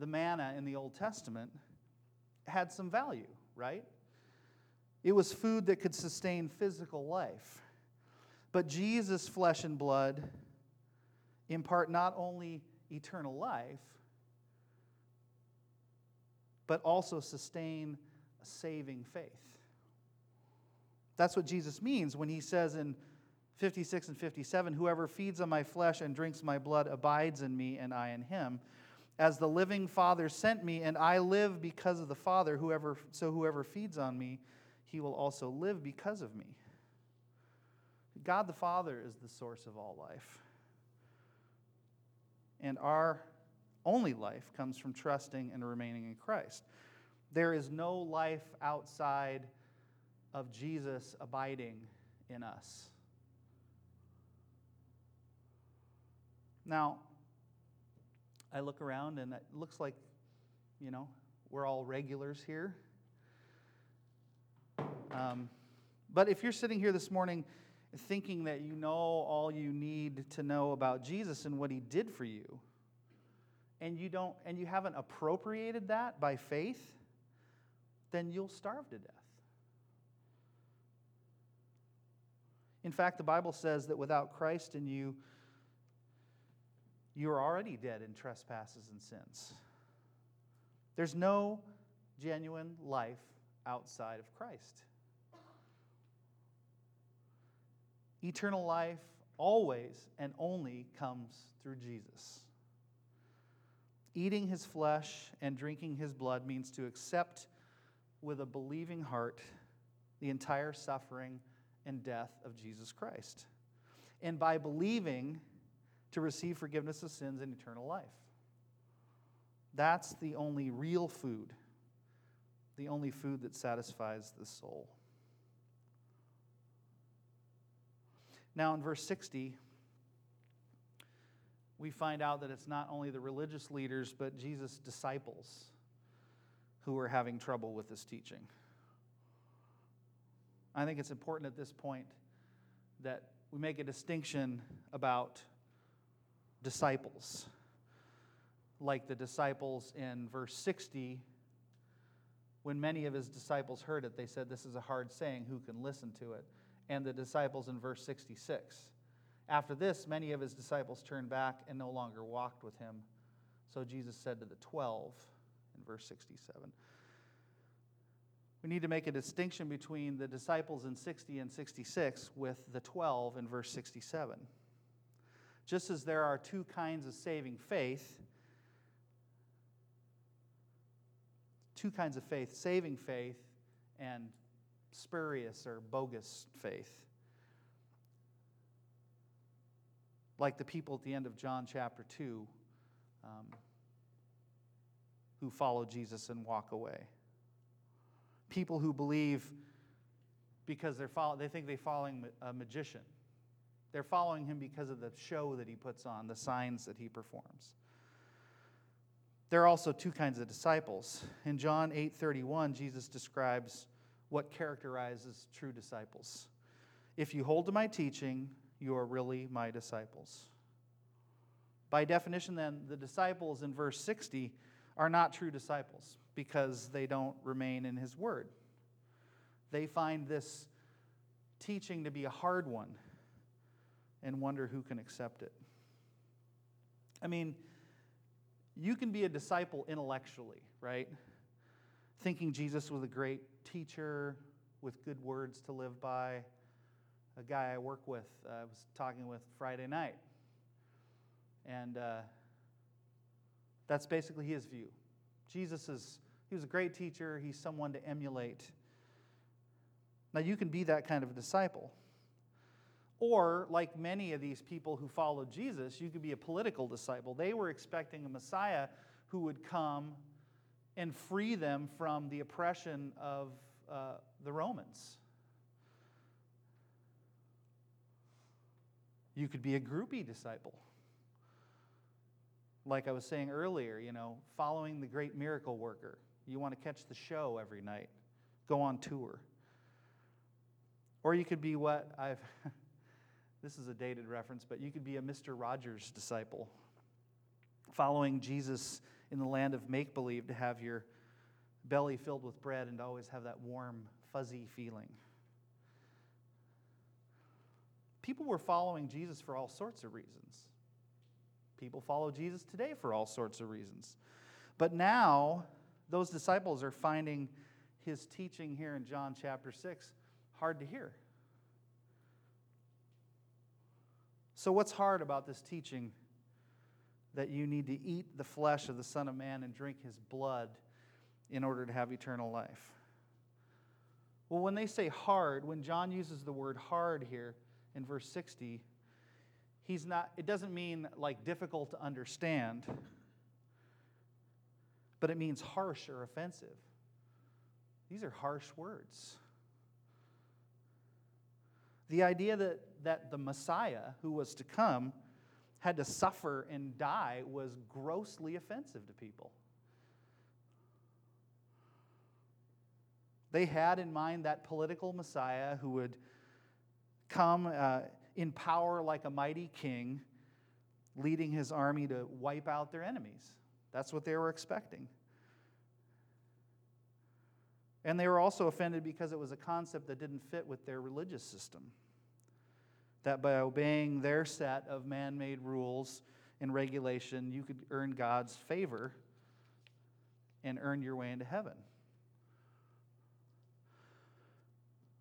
the 0.00 0.06
manna 0.06 0.54
in 0.58 0.64
the 0.64 0.74
Old 0.74 0.96
Testament 0.96 1.50
had 2.48 2.72
some 2.72 2.90
value, 2.90 3.28
right? 3.54 3.84
It 5.04 5.12
was 5.12 5.32
food 5.32 5.66
that 5.66 5.76
could 5.76 5.94
sustain 5.94 6.48
physical 6.48 7.06
life. 7.06 7.62
But 8.50 8.66
Jesus' 8.66 9.28
flesh 9.28 9.62
and 9.62 9.78
blood 9.78 10.28
impart 11.48 11.88
not 11.88 12.14
only 12.16 12.62
eternal 12.90 13.36
life, 13.36 13.80
but 16.66 16.80
also 16.82 17.20
sustain 17.20 17.98
a 18.42 18.46
saving 18.46 19.04
faith. 19.12 19.24
That's 21.16 21.36
what 21.36 21.46
Jesus 21.46 21.80
means 21.80 22.16
when 22.16 22.28
he 22.28 22.40
says 22.40 22.74
in 22.74 22.96
56 23.58 24.08
and 24.08 24.18
57 24.18 24.72
Whoever 24.72 25.06
feeds 25.06 25.40
on 25.40 25.48
my 25.48 25.62
flesh 25.62 26.00
and 26.00 26.14
drinks 26.14 26.42
my 26.42 26.58
blood 26.58 26.86
abides 26.86 27.42
in 27.42 27.56
me, 27.56 27.78
and 27.78 27.94
I 27.94 28.10
in 28.10 28.22
him. 28.22 28.60
As 29.18 29.38
the 29.38 29.48
living 29.48 29.86
Father 29.86 30.28
sent 30.28 30.64
me, 30.64 30.82
and 30.82 30.98
I 30.98 31.18
live 31.18 31.62
because 31.62 32.00
of 32.00 32.08
the 32.08 32.16
Father, 32.16 32.56
whoever, 32.56 32.96
so 33.12 33.30
whoever 33.30 33.62
feeds 33.62 33.96
on 33.96 34.18
me, 34.18 34.40
he 34.84 35.00
will 35.00 35.14
also 35.14 35.48
live 35.50 35.82
because 35.84 36.20
of 36.20 36.34
me. 36.34 36.56
God 38.24 38.46
the 38.46 38.52
Father 38.52 39.02
is 39.06 39.16
the 39.22 39.28
source 39.28 39.66
of 39.66 39.76
all 39.76 39.96
life. 39.98 40.38
And 42.64 42.78
our 42.78 43.20
only 43.84 44.14
life 44.14 44.50
comes 44.56 44.78
from 44.78 44.94
trusting 44.94 45.50
and 45.52 45.62
remaining 45.62 46.06
in 46.06 46.14
Christ. 46.14 46.64
There 47.34 47.52
is 47.52 47.70
no 47.70 47.94
life 47.98 48.42
outside 48.62 49.46
of 50.32 50.50
Jesus 50.50 51.14
abiding 51.20 51.76
in 52.30 52.42
us. 52.42 52.88
Now, 56.64 56.96
I 58.50 58.60
look 58.60 58.80
around 58.80 59.18
and 59.18 59.34
it 59.34 59.42
looks 59.52 59.78
like, 59.78 59.94
you 60.80 60.90
know, 60.90 61.06
we're 61.50 61.66
all 61.66 61.84
regulars 61.84 62.42
here. 62.46 62.74
Um, 65.12 65.50
but 66.14 66.30
if 66.30 66.42
you're 66.42 66.52
sitting 66.52 66.80
here 66.80 66.92
this 66.92 67.10
morning 67.10 67.44
thinking 67.96 68.44
that 68.44 68.60
you 68.60 68.74
know 68.74 68.90
all 68.90 69.50
you 69.52 69.72
need 69.72 70.30
to 70.30 70.42
know 70.42 70.72
about 70.72 71.04
Jesus 71.04 71.44
and 71.44 71.58
what 71.58 71.70
he 71.70 71.80
did 71.80 72.10
for 72.10 72.24
you, 72.24 72.58
and 73.80 73.98
you 73.98 74.08
don't 74.08 74.34
and 74.46 74.58
you 74.58 74.66
haven't 74.66 74.94
appropriated 74.96 75.88
that 75.88 76.20
by 76.20 76.36
faith, 76.36 76.80
then 78.12 78.30
you'll 78.30 78.48
starve 78.48 78.88
to 78.90 78.98
death. 78.98 79.10
In 82.84 82.92
fact, 82.92 83.16
the 83.16 83.24
Bible 83.24 83.52
says 83.52 83.86
that 83.86 83.96
without 83.96 84.34
Christ 84.34 84.74
in 84.74 84.86
you, 84.86 85.14
you 87.16 87.30
are 87.30 87.40
already 87.40 87.76
dead 87.76 88.02
in 88.06 88.12
trespasses 88.12 88.88
and 88.90 89.00
sins. 89.00 89.54
There's 90.96 91.14
no 91.14 91.60
genuine 92.20 92.76
life 92.84 93.18
outside 93.66 94.20
of 94.20 94.32
Christ. 94.36 94.84
Eternal 98.24 98.64
life 98.64 98.98
always 99.36 100.08
and 100.18 100.32
only 100.38 100.86
comes 100.98 101.46
through 101.62 101.76
Jesus. 101.76 102.40
Eating 104.14 104.48
his 104.48 104.64
flesh 104.64 105.30
and 105.42 105.56
drinking 105.56 105.96
his 105.96 106.12
blood 106.12 106.46
means 106.46 106.70
to 106.70 106.86
accept 106.86 107.48
with 108.22 108.40
a 108.40 108.46
believing 108.46 109.02
heart 109.02 109.40
the 110.20 110.30
entire 110.30 110.72
suffering 110.72 111.38
and 111.84 112.02
death 112.02 112.30
of 112.44 112.56
Jesus 112.56 112.92
Christ. 112.92 113.46
And 114.22 114.38
by 114.38 114.56
believing, 114.56 115.40
to 116.14 116.20
receive 116.20 116.56
forgiveness 116.56 117.02
of 117.02 117.10
sins 117.10 117.42
and 117.42 117.52
eternal 117.52 117.86
life. 117.86 118.04
That's 119.74 120.14
the 120.14 120.36
only 120.36 120.70
real 120.70 121.08
food, 121.08 121.52
the 122.76 122.86
only 122.86 123.10
food 123.10 123.42
that 123.42 123.56
satisfies 123.56 124.32
the 124.38 124.46
soul. 124.46 124.88
Now, 128.56 128.74
in 128.74 128.82
verse 128.82 129.02
60, 129.06 129.54
we 131.78 131.90
find 131.90 132.22
out 132.22 132.40
that 132.42 132.50
it's 132.50 132.68
not 132.68 132.88
only 132.90 133.10
the 133.10 133.20
religious 133.20 133.70
leaders, 133.70 134.14
but 134.16 134.38
Jesus' 134.38 134.78
disciples 134.78 135.64
who 136.82 136.98
are 136.98 137.08
having 137.08 137.38
trouble 137.38 137.72
with 137.72 137.88
this 137.88 138.04
teaching. 138.04 138.38
I 140.74 140.84
think 140.84 140.98
it's 140.98 141.10
important 141.10 141.46
at 141.46 141.56
this 141.56 141.72
point 141.72 142.06
that 143.02 143.22
we 143.50 143.58
make 143.58 143.78
a 143.78 143.84
distinction 143.84 144.60
about 144.92 145.40
disciples. 146.62 147.46
Like 148.80 149.06
the 149.06 149.14
disciples 149.14 149.92
in 149.96 150.28
verse 150.32 150.54
60, 150.54 151.20
when 152.64 152.80
many 152.80 153.06
of 153.06 153.14
his 153.14 153.28
disciples 153.28 153.82
heard 153.82 154.04
it, 154.04 154.16
they 154.16 154.26
said, 154.26 154.48
This 154.48 154.64
is 154.64 154.74
a 154.74 154.80
hard 154.80 155.12
saying, 155.12 155.46
who 155.48 155.60
can 155.60 155.82
listen 155.82 156.12
to 156.20 156.32
it? 156.32 156.44
And 156.88 157.04
the 157.04 157.12
disciples 157.12 157.68
in 157.68 157.78
verse 157.78 158.04
66. 158.04 158.86
After 159.48 159.74
this, 159.74 160.06
many 160.06 160.32
of 160.32 160.40
his 160.40 160.54
disciples 160.54 161.02
turned 161.06 161.28
back 161.28 161.60
and 161.68 161.78
no 161.78 161.90
longer 161.90 162.24
walked 162.24 162.62
with 162.62 162.78
him. 162.78 162.96
So 163.72 163.84
Jesus 163.84 164.16
said 164.16 164.40
to 164.40 164.46
the 164.46 164.56
12 164.56 165.12
in 165.76 165.84
verse 165.84 166.04
67. 166.06 166.72
We 168.62 168.70
need 168.70 168.82
to 168.82 168.88
make 168.88 169.06
a 169.06 169.12
distinction 169.12 169.68
between 169.68 170.16
the 170.16 170.26
disciples 170.26 170.86
in 170.86 170.96
60 170.96 171.38
and 171.38 171.52
66 171.52 172.30
with 172.34 172.56
the 172.72 172.80
12 172.80 173.36
in 173.36 173.46
verse 173.46 173.70
67. 173.70 174.36
Just 175.66 175.90
as 175.90 176.04
there 176.04 176.22
are 176.22 176.38
two 176.38 176.64
kinds 176.74 177.06
of 177.06 177.12
saving 177.12 177.58
faith, 177.58 178.16
two 181.76 181.90
kinds 181.90 182.16
of 182.16 182.24
faith 182.24 182.54
saving 182.54 182.96
faith 182.96 183.36
and 183.98 184.28
spurious 184.94 185.66
or 185.66 185.80
bogus 185.90 186.46
faith. 186.62 186.92
Like 190.38 190.58
the 190.58 190.64
people 190.64 190.94
at 190.94 191.02
the 191.02 191.14
end 191.14 191.26
of 191.26 191.36
John 191.36 191.66
chapter 191.70 192.04
2 192.16 192.46
um, 193.24 193.30
who 195.40 195.50
follow 195.50 195.84
Jesus 195.84 196.28
and 196.28 196.44
walk 196.44 196.72
away. 196.72 196.98
People 198.48 198.78
who 198.78 198.92
believe 198.92 199.48
because 200.66 200.96
they're 200.96 201.08
follow, 201.08 201.36
they 201.36 201.48
think 201.48 201.66
they're 201.66 201.76
following 201.76 202.24
a 202.40 202.52
magician 202.52 203.00
they're 203.94 204.02
following 204.02 204.44
him 204.44 204.58
because 204.58 204.90
of 204.90 204.98
the 204.98 205.12
show 205.14 205.54
that 205.54 205.68
he 205.68 205.76
puts 205.76 206.04
on, 206.04 206.26
the 206.26 206.34
signs 206.34 206.84
that 206.86 206.96
he 206.98 207.08
performs. 207.08 207.76
There 209.50 209.62
are 209.62 209.68
also 209.68 209.92
two 209.92 210.10
kinds 210.10 210.40
of 210.40 210.48
disciples. 210.48 211.22
In 211.44 211.58
John 211.58 211.92
8:31, 211.92 212.74
Jesus 212.74 213.06
describes 213.06 213.86
what 214.34 214.50
characterizes 214.50 215.46
true 215.56 215.70
disciples. 215.70 216.48
If 217.16 217.36
you 217.36 217.44
hold 217.44 217.66
to 217.66 217.72
my 217.72 217.86
teaching, 217.86 218.50
you 218.80 218.96
are 218.96 219.06
really 219.06 219.46
my 219.48 219.70
disciples. 219.70 220.46
By 221.88 222.04
definition, 222.04 222.56
then, 222.56 222.80
the 222.88 222.96
disciples 222.96 223.62
in 223.62 223.72
verse 223.72 224.00
60 224.00 224.52
are 224.96 225.08
not 225.08 225.34
true 225.34 225.52
disciples 225.52 226.18
because 226.34 226.88
they 226.88 227.06
don't 227.06 227.36
remain 227.44 227.86
in 227.86 227.96
his 227.96 228.18
word. 228.18 228.48
They 229.70 229.86
find 229.86 230.26
this 230.26 230.66
teaching 231.60 232.02
to 232.02 232.10
be 232.10 232.24
a 232.24 232.30
hard 232.30 232.66
one 232.66 232.96
and 234.20 234.40
wonder 234.40 234.66
who 234.66 234.82
can 234.82 234.98
accept 234.98 235.42
it. 235.42 235.52
I 237.22 237.28
mean, 237.28 237.54
you 238.74 238.96
can 238.96 239.12
be 239.12 239.22
a 239.22 239.28
disciple 239.28 239.86
intellectually, 239.88 240.62
right? 240.80 241.08
Thinking 242.22 242.52
Jesus 242.52 242.90
was 242.90 243.04
a 243.04 243.06
great 243.06 243.40
teacher 243.64 244.36
with 244.82 245.04
good 245.04 245.20
words 245.22 245.60
to 245.62 245.72
live 245.72 246.00
by. 246.00 246.40
A 247.38 247.42
guy 247.42 247.72
I 247.74 247.78
work 247.78 248.00
with, 248.06 248.28
uh, 248.48 248.52
I 248.52 248.64
was 248.64 248.86
talking 248.96 249.26
with 249.26 249.42
Friday 249.58 249.86
night. 249.86 250.14
And 251.66 251.96
uh, 251.96 252.18
that's 253.88 254.06
basically 254.06 254.46
his 254.46 254.66
view. 254.66 254.86
Jesus 255.52 255.88
is, 255.88 256.18
he 256.48 256.54
was 256.54 256.64
a 256.64 256.68
great 256.68 256.94
teacher, 256.94 257.40
he's 257.42 257.58
someone 257.58 257.92
to 257.92 258.06
emulate. 258.06 258.62
Now, 260.32 260.40
you 260.40 260.56
can 260.56 260.68
be 260.68 260.84
that 260.84 261.06
kind 261.06 261.24
of 261.24 261.30
a 261.30 261.34
disciple. 261.34 261.92
Or, 263.20 263.66
like 263.70 263.98
many 263.98 264.32
of 264.32 264.40
these 264.40 264.60
people 264.60 264.96
who 264.96 265.08
followed 265.08 265.50
Jesus, 265.50 266.00
you 266.00 266.10
could 266.10 266.22
be 266.22 266.32
a 266.32 266.36
political 266.36 266.86
disciple. 266.86 267.34
They 267.34 267.54
were 267.54 267.70
expecting 267.70 268.26
a 268.26 268.28
Messiah 268.28 268.88
who 269.28 269.40
would 269.40 269.62
come 269.62 270.12
and 270.96 271.14
free 271.14 271.54
them 271.54 271.88
from 271.98 272.28
the 272.28 272.40
oppression 272.40 273.12
of 273.20 273.48
uh, 273.90 274.14
the 274.44 274.52
Romans. 274.52 275.18
You 279.34 279.48
could 279.48 279.62
be 279.62 279.74
a 279.74 279.80
groupie 279.80 280.24
disciple. 280.24 280.74
Like 282.86 283.08
I 283.08 283.12
was 283.12 283.24
saying 283.24 283.50
earlier, 283.50 283.98
you 283.98 284.12
know, 284.12 284.36
following 284.56 285.00
the 285.00 285.06
great 285.06 285.36
miracle 285.36 285.76
worker. 285.76 286.18
You 286.46 286.60
want 286.60 286.78
to 286.78 286.80
catch 286.84 287.06
the 287.08 287.14
show 287.14 287.58
every 287.60 287.80
night, 287.80 288.10
go 288.68 288.82
on 288.82 288.98
tour. 288.98 289.40
Or 291.22 291.34
you 291.34 291.44
could 291.44 291.60
be 291.60 291.76
what 291.76 292.10
I've. 292.18 292.38
This 293.64 293.78
is 293.78 293.88
a 293.88 293.94
dated 293.94 294.28
reference, 294.28 294.66
but 294.68 294.78
you 294.82 294.90
could 294.90 295.06
be 295.06 295.16
a 295.16 295.22
Mr. 295.22 295.58
Rogers 295.58 296.10
disciple, 296.10 296.68
following 297.94 298.40
Jesus 298.40 299.00
in 299.30 299.38
the 299.38 299.46
land 299.46 299.74
of 299.74 299.88
make 299.88 300.14
believe 300.14 300.46
to 300.48 300.54
have 300.54 300.80
your 300.80 301.04
belly 301.84 302.16
filled 302.16 302.44
with 302.44 302.60
bread 302.62 302.88
and 302.88 303.00
always 303.00 303.28
have 303.28 303.44
that 303.44 303.60
warm, 303.60 304.02
fuzzy 304.32 304.66
feeling. 304.74 305.08
People 308.22 308.46
were 308.46 308.58
following 308.58 309.08
Jesus 309.08 309.40
for 309.40 309.54
all 309.54 309.68
sorts 309.68 310.02
of 310.02 310.14
reasons. 310.14 310.56
People 311.78 312.00
follow 312.00 312.30
Jesus 312.30 312.62
today 312.62 312.94
for 312.98 313.12
all 313.12 313.26
sorts 313.26 313.60
of 313.60 313.68
reasons. 313.68 314.16
But 314.78 314.94
now, 314.94 315.64
those 316.08 316.30
disciples 316.30 316.82
are 316.82 316.90
finding 316.90 317.48
his 318.04 318.26
teaching 318.26 318.74
here 318.76 318.96
in 318.96 319.04
John 319.04 319.34
chapter 319.40 319.72
6 319.72 320.08
hard 320.54 320.80
to 320.80 320.86
hear. 320.86 321.12
So, 324.54 324.72
what's 324.72 324.92
hard 324.92 325.20
about 325.20 325.46
this 325.46 325.60
teaching 325.60 326.12
that 327.34 327.50
you 327.50 327.66
need 327.66 327.86
to 327.86 328.00
eat 328.06 328.36
the 328.36 328.44
flesh 328.44 328.88
of 328.88 328.96
the 328.96 329.04
Son 329.04 329.28
of 329.28 329.36
Man 329.36 329.62
and 329.62 329.74
drink 329.74 330.02
his 330.04 330.14
blood 330.30 330.68
in 331.50 331.64
order 331.64 331.84
to 331.86 331.92
have 331.92 332.12
eternal 332.12 332.50
life? 332.50 332.90
Well, 334.48 334.62
when 334.62 334.74
they 334.74 334.86
say 334.86 335.08
hard, 335.08 335.64
when 335.64 335.82
John 335.82 336.12
uses 336.12 336.42
the 336.42 336.52
word 336.52 336.76
hard 336.76 337.26
here 337.28 337.54
in 337.94 338.04
verse 338.04 338.28
60, 338.28 338.80
he's 339.84 340.06
not, 340.06 340.30
it 340.36 340.46
doesn't 340.46 340.72
mean 340.72 341.08
like 341.16 341.44
difficult 341.44 341.90
to 341.90 342.02
understand, 342.02 342.84
but 345.20 345.30
it 345.30 345.36
means 345.36 345.60
harsh 345.60 346.08
or 346.08 346.22
offensive. 346.22 346.76
These 348.10 348.22
are 348.22 348.30
harsh 348.30 348.66
words. 348.76 349.36
The 352.10 352.22
idea 352.22 352.56
that, 352.56 352.80
that 353.02 353.30
the 353.30 353.38
Messiah 353.38 354.12
who 354.22 354.30
was 354.30 354.54
to 354.56 354.64
come 354.64 355.12
had 355.84 355.98
to 355.98 356.04
suffer 356.04 356.66
and 356.70 356.96
die 356.96 357.42
was 357.46 357.70
grossly 357.90 358.56
offensive 358.56 359.06
to 359.06 359.12
people. 359.12 359.52
They 363.52 363.66
had 363.66 363.98
in 363.98 364.10
mind 364.10 364.46
that 364.46 364.64
political 364.64 365.12
Messiah 365.12 365.76
who 365.76 365.90
would 365.90 366.16
come 367.28 367.66
uh, 367.66 368.00
in 368.34 368.50
power 368.50 369.02
like 369.02 369.26
a 369.26 369.30
mighty 369.30 369.70
king, 369.74 370.22
leading 371.16 371.52
his 371.52 371.70
army 371.70 372.06
to 372.06 372.28
wipe 372.40 372.66
out 372.66 372.90
their 372.90 373.04
enemies. 373.04 373.52
That's 373.92 374.10
what 374.10 374.24
they 374.24 374.36
were 374.36 374.48
expecting. 374.48 375.06
And 378.06 378.18
they 378.18 378.26
were 378.26 378.40
also 378.40 378.68
offended 378.68 379.04
because 379.04 379.32
it 379.32 379.38
was 379.38 379.52
a 379.52 379.56
concept 379.56 380.06
that 380.06 380.18
didn't 380.18 380.40
fit 380.50 380.66
with 380.66 380.86
their 380.86 381.02
religious 381.02 381.42
system. 381.42 381.82
That 383.24 383.42
by 383.42 383.56
obeying 383.56 384.20
their 384.20 384.44
set 384.44 384.84
of 384.88 385.06
man 385.06 385.36
made 385.36 385.60
rules 385.62 386.22
and 386.60 386.72
regulation, 386.72 387.52
you 387.52 387.62
could 387.62 387.78
earn 387.90 388.12
God's 388.12 388.56
favor 388.68 389.12
and 390.62 390.78
earn 390.80 391.02
your 391.02 391.16
way 391.16 391.30
into 391.30 391.44
heaven. 391.44 391.74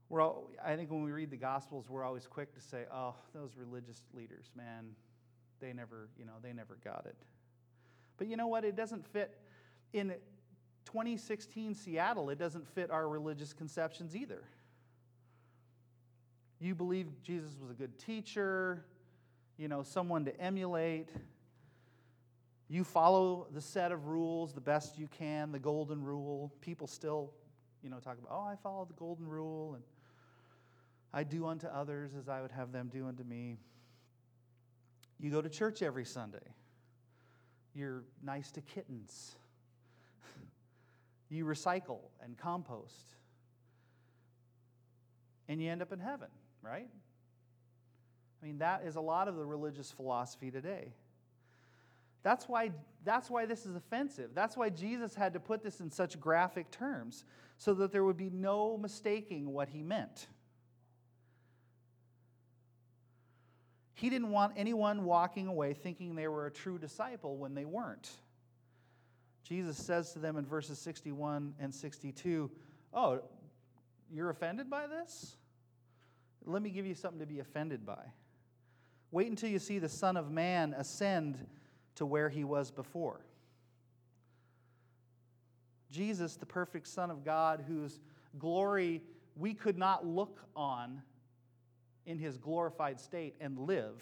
We're 0.09 0.21
all, 0.21 0.51
I 0.63 0.75
think 0.75 0.91
when 0.91 1.03
we 1.03 1.11
read 1.11 1.31
the 1.31 1.37
Gospels, 1.37 1.89
we're 1.89 2.03
always 2.03 2.27
quick 2.27 2.53
to 2.53 2.61
say, 2.61 2.83
oh, 2.93 3.15
those 3.33 3.55
religious 3.57 3.99
leaders, 4.13 4.45
man, 4.55 4.95
they 5.59 5.73
never, 5.73 6.09
you 6.17 6.25
know, 6.25 6.33
they 6.43 6.53
never 6.53 6.77
got 6.83 7.05
it. 7.07 7.17
But 8.17 8.27
you 8.27 8.37
know 8.37 8.47
what? 8.47 8.63
It 8.63 8.75
doesn't 8.75 9.05
fit 9.07 9.35
in 9.91 10.13
2016 10.85 11.73
Seattle, 11.73 12.29
it 12.29 12.37
doesn't 12.37 12.67
fit 12.67 12.91
our 12.91 13.09
religious 13.09 13.53
conceptions 13.53 14.15
either. 14.15 14.43
You 16.63 16.73
believe 16.73 17.07
Jesus 17.21 17.57
was 17.59 17.71
a 17.71 17.73
good 17.73 17.99
teacher, 17.99 18.85
you 19.57 19.67
know, 19.67 19.83
someone 19.83 20.23
to 20.23 20.39
emulate. 20.39 21.09
You 22.69 22.85
follow 22.85 23.47
the 23.53 23.59
set 23.59 23.91
of 23.91 24.07
rules 24.07 24.53
the 24.53 24.61
best 24.61 24.97
you 24.97 25.09
can, 25.09 25.51
the 25.51 25.59
golden 25.59 26.01
rule. 26.01 26.53
People 26.61 26.87
still, 26.87 27.33
you 27.83 27.89
know, 27.89 27.99
talk 27.99 28.17
about, 28.17 28.31
oh, 28.31 28.45
I 28.45 28.55
follow 28.55 28.85
the 28.85 28.93
golden 28.93 29.27
rule 29.27 29.73
and 29.73 29.83
I 31.13 31.25
do 31.25 31.47
unto 31.47 31.67
others 31.67 32.15
as 32.17 32.29
I 32.29 32.41
would 32.41 32.51
have 32.51 32.71
them 32.71 32.89
do 32.89 33.07
unto 33.07 33.25
me. 33.25 33.57
You 35.19 35.31
go 35.31 35.41
to 35.41 35.49
church 35.49 35.81
every 35.81 36.05
Sunday. 36.05 36.53
You're 37.75 38.05
nice 38.23 38.51
to 38.51 38.61
kittens. 38.61 39.35
you 41.29 41.43
recycle 41.43 41.99
and 42.23 42.37
compost. 42.37 43.15
And 45.49 45.61
you 45.61 45.69
end 45.69 45.81
up 45.81 45.91
in 45.91 45.99
heaven, 45.99 46.29
right? 46.63 46.87
I 48.41 48.45
mean, 48.45 48.59
that 48.59 48.83
is 48.85 48.95
a 48.95 49.01
lot 49.01 49.27
of 49.27 49.35
the 49.35 49.45
religious 49.45 49.91
philosophy 49.91 50.51
today. 50.51 50.93
That's 52.23 52.47
why, 52.47 52.71
that's 53.03 53.29
why 53.29 53.45
this 53.45 53.65
is 53.65 53.75
offensive. 53.75 54.31
That's 54.33 54.55
why 54.55 54.69
Jesus 54.69 55.13
had 55.13 55.33
to 55.33 55.39
put 55.39 55.61
this 55.61 55.81
in 55.81 55.91
such 55.91 56.19
graphic 56.19 56.71
terms, 56.71 57.25
so 57.57 57.73
that 57.75 57.91
there 57.91 58.03
would 58.03 58.17
be 58.17 58.29
no 58.29 58.77
mistaking 58.77 59.51
what 59.51 59.69
he 59.69 59.83
meant. 59.83 60.27
He 63.93 64.09
didn't 64.09 64.31
want 64.31 64.53
anyone 64.57 65.05
walking 65.05 65.47
away 65.47 65.73
thinking 65.73 66.15
they 66.15 66.27
were 66.27 66.47
a 66.47 66.51
true 66.51 66.77
disciple 66.77 67.37
when 67.37 67.53
they 67.53 67.65
weren't. 67.65 68.09
Jesus 69.43 69.77
says 69.77 70.13
to 70.13 70.19
them 70.19 70.37
in 70.37 70.45
verses 70.45 70.79
61 70.79 71.53
and 71.59 71.73
62, 71.73 72.49
Oh, 72.93 73.21
you're 74.11 74.29
offended 74.29 74.69
by 74.69 74.87
this? 74.87 75.35
Let 76.45 76.61
me 76.61 76.69
give 76.69 76.85
you 76.85 76.95
something 76.95 77.19
to 77.19 77.25
be 77.25 77.39
offended 77.39 77.85
by. 77.85 78.03
Wait 79.11 79.29
until 79.29 79.49
you 79.49 79.59
see 79.59 79.79
the 79.79 79.89
Son 79.89 80.17
of 80.17 80.31
Man 80.31 80.73
ascend 80.73 81.37
to 81.95 82.05
where 82.05 82.29
he 82.29 82.43
was 82.43 82.71
before. 82.71 83.21
Jesus, 85.91 86.35
the 86.35 86.45
perfect 86.45 86.87
Son 86.87 87.11
of 87.11 87.23
God, 87.23 87.63
whose 87.67 87.99
glory 88.39 89.01
we 89.35 89.53
could 89.53 89.77
not 89.77 90.05
look 90.05 90.39
on 90.55 91.01
in 92.05 92.17
his 92.17 92.37
glorified 92.37 92.99
state 92.99 93.35
and 93.39 93.59
live, 93.59 94.01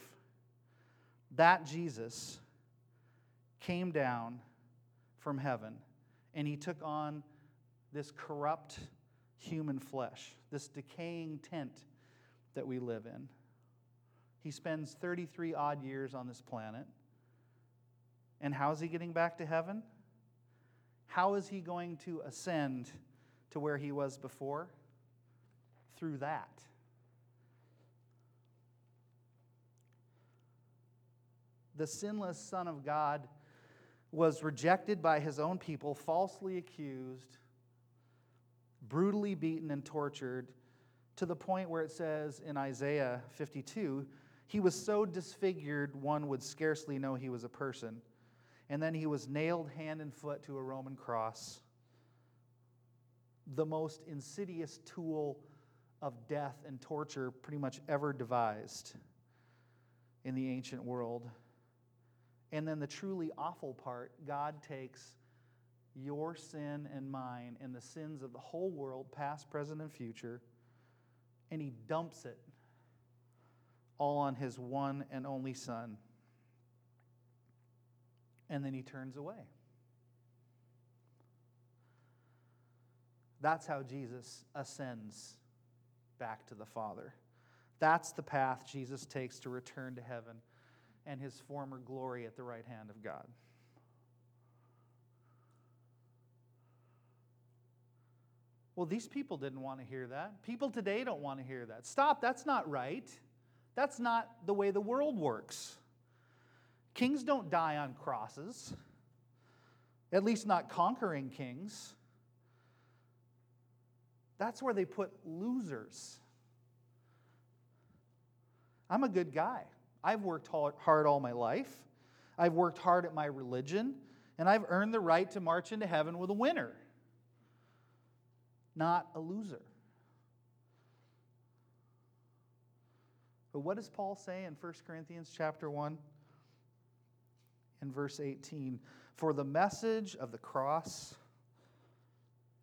that 1.36 1.66
Jesus 1.66 2.40
came 3.60 3.92
down 3.92 4.40
from 5.20 5.38
heaven 5.38 5.76
and 6.34 6.48
he 6.48 6.56
took 6.56 6.78
on 6.82 7.24
this 7.94 8.12
corrupt 8.12 8.80
human 9.38 9.80
flesh, 9.80 10.32
this 10.50 10.68
decaying 10.68 11.40
tent 11.50 11.74
that 12.56 12.68
we 12.68 12.80
live 12.80 13.06
in. 13.06 13.28
He 14.42 14.52
spends 14.52 14.94
33 15.00 15.54
odd 15.54 15.84
years 15.84 16.14
on 16.14 16.28
this 16.28 16.42
planet. 16.42 16.86
And 18.40 18.54
how's 18.54 18.80
he 18.80 18.88
getting 18.88 19.14
back 19.14 19.38
to 19.38 19.46
heaven? 19.46 19.84
How 21.08 21.36
is 21.36 21.48
he 21.48 21.62
going 21.62 21.98
to 22.06 22.22
ascend 22.26 22.90
to 23.52 23.60
where 23.60 23.78
he 23.78 23.92
was 23.92 24.18
before? 24.18 24.68
Through 25.98 26.18
that. 26.18 26.62
the 31.82 31.88
sinless 31.88 32.38
Son 32.38 32.68
of 32.68 32.86
God 32.86 33.28
was 34.12 34.44
rejected 34.44 35.02
by 35.02 35.20
his 35.20 35.40
own 35.40 35.58
people, 35.58 35.96
falsely 35.96 36.60
accused, 36.60 37.38
brutally 38.88 39.34
beaten, 39.34 39.72
and 39.72 39.84
tortured 39.84 40.48
to 41.18 41.26
the 41.26 41.36
point 41.36 41.70
where 41.70 41.82
it 41.82 41.92
says 41.92 42.42
in 42.46 42.58
Isaiah 42.58 43.22
52 43.32 44.06
he 44.52 44.60
was 44.60 44.76
so 44.76 45.06
disfigured 45.06 45.96
one 45.96 46.28
would 46.28 46.44
scarcely 46.44 47.00
know 47.00 47.16
he 47.16 47.30
was 47.30 47.46
a 47.46 47.50
person. 47.50 48.02
And 48.70 48.84
then 48.84 48.94
he 48.94 49.06
was 49.06 49.30
nailed 49.30 49.70
hand 49.70 50.02
and 50.02 50.14
foot 50.14 50.44
to 50.44 50.58
a 50.58 50.62
Roman 50.62 50.98
cross, 50.98 51.62
the 53.56 53.66
most 53.66 54.02
insidious 54.08 54.80
tool 54.84 55.40
of 56.02 56.28
death 56.28 56.58
and 56.68 56.82
torture 56.82 57.32
pretty 57.32 57.60
much 57.60 57.80
ever 57.88 58.12
devised 58.12 58.96
in 60.26 60.36
the 60.36 60.50
ancient 60.50 60.84
world. 60.84 61.30
And 62.52 62.68
then 62.68 62.80
the 62.80 62.88
truly 62.88 63.32
awful 63.38 63.74
part 63.74 64.12
God 64.28 64.56
takes 64.62 65.16
your 65.96 66.36
sin 66.36 66.90
and 66.94 67.10
mine 67.10 67.56
and 67.62 67.74
the 67.74 67.80
sins 67.80 68.22
of 68.22 68.34
the 68.34 68.40
whole 68.40 68.70
world, 68.70 69.14
past, 69.14 69.50
present, 69.50 69.82
and 69.82 69.92
future, 69.92 70.42
and 71.52 71.62
He 71.62 71.74
dumps 71.88 72.26
it 72.26 72.40
all 73.98 74.18
on 74.18 74.36
His 74.36 74.58
one 74.58 75.06
and 75.12 75.28
only 75.28 75.54
Son. 75.54 75.98
And 78.50 78.66
then 78.66 78.74
He 78.74 78.82
turns 78.82 79.18
away. 79.18 79.46
That's 83.42 83.66
how 83.66 83.82
Jesus 83.82 84.46
ascends 84.56 85.36
back 86.20 86.46
to 86.48 86.56
the 86.56 86.66
Father. 86.66 87.14
That's 87.80 88.12
the 88.12 88.22
path 88.22 88.66
Jesus 88.72 89.06
takes 89.06 89.40
to 89.40 89.50
return 89.50 89.96
to 89.96 90.02
heaven 90.02 90.38
and 91.08 91.20
his 91.20 91.42
former 91.48 91.80
glory 91.80 92.26
at 92.28 92.36
the 92.36 92.44
right 92.44 92.66
hand 92.66 92.92
of 92.92 93.04
God. 93.04 93.26
Well, 98.76 98.86
these 98.86 99.08
people 99.08 99.38
didn't 99.38 99.62
want 99.62 99.80
to 99.80 99.86
hear 99.86 100.08
that. 100.08 100.42
People 100.44 100.70
today 100.70 101.04
don't 101.04 101.22
want 101.22 101.40
to 101.40 101.46
hear 101.46 101.66
that. 101.66 101.86
Stop, 101.86 102.22
that's 102.22 102.46
not 102.46 102.70
right. 102.70 103.08
That's 103.76 104.00
not 104.00 104.30
the 104.46 104.54
way 104.54 104.72
the 104.72 104.82
world 104.82 105.18
works. 105.18 105.76
Kings 106.94 107.24
don't 107.24 107.50
die 107.50 107.78
on 107.78 107.94
crosses, 107.94 108.74
at 110.12 110.24
least 110.24 110.46
not 110.46 110.70
conquering 110.70 111.30
kings. 111.30 111.94
That's 114.38 114.62
where 114.62 114.74
they 114.74 114.86
put 114.86 115.12
losers. 115.26 116.18
I'm 118.90 119.04
a 119.04 119.10
good 119.10 119.34
guy. 119.34 119.64
I've 120.04 120.24
worked 120.24 120.50
hard 120.50 121.06
all 121.06 121.20
my 121.20 121.32
life. 121.32 121.72
I've 122.38 122.54
worked 122.54 122.80
hard 122.80 123.06
at 123.06 123.14
my 123.14 123.26
religion, 123.26 123.94
and 124.38 124.50
I've 124.50 124.66
earned 124.68 124.94
the 124.94 125.00
right 125.00 125.30
to 125.32 125.40
march 125.40 125.72
into 125.72 125.86
heaven 125.86 126.18
with 126.18 126.30
a 126.30 126.34
winner, 126.34 126.74
not 128.76 129.08
a 129.16 129.20
loser. 129.20 129.62
But 133.54 133.60
what 133.60 133.76
does 133.76 133.90
Paul 133.90 134.16
say 134.16 134.46
in 134.46 134.56
1 134.60 134.74
Corinthians 134.88 135.32
chapter 135.36 135.70
1 135.70 135.98
in 137.82 137.92
verse 137.92 138.20
18? 138.20 138.80
For 139.16 139.34
the 139.34 139.44
message 139.44 140.16
of 140.16 140.32
the 140.32 140.38
cross 140.38 141.16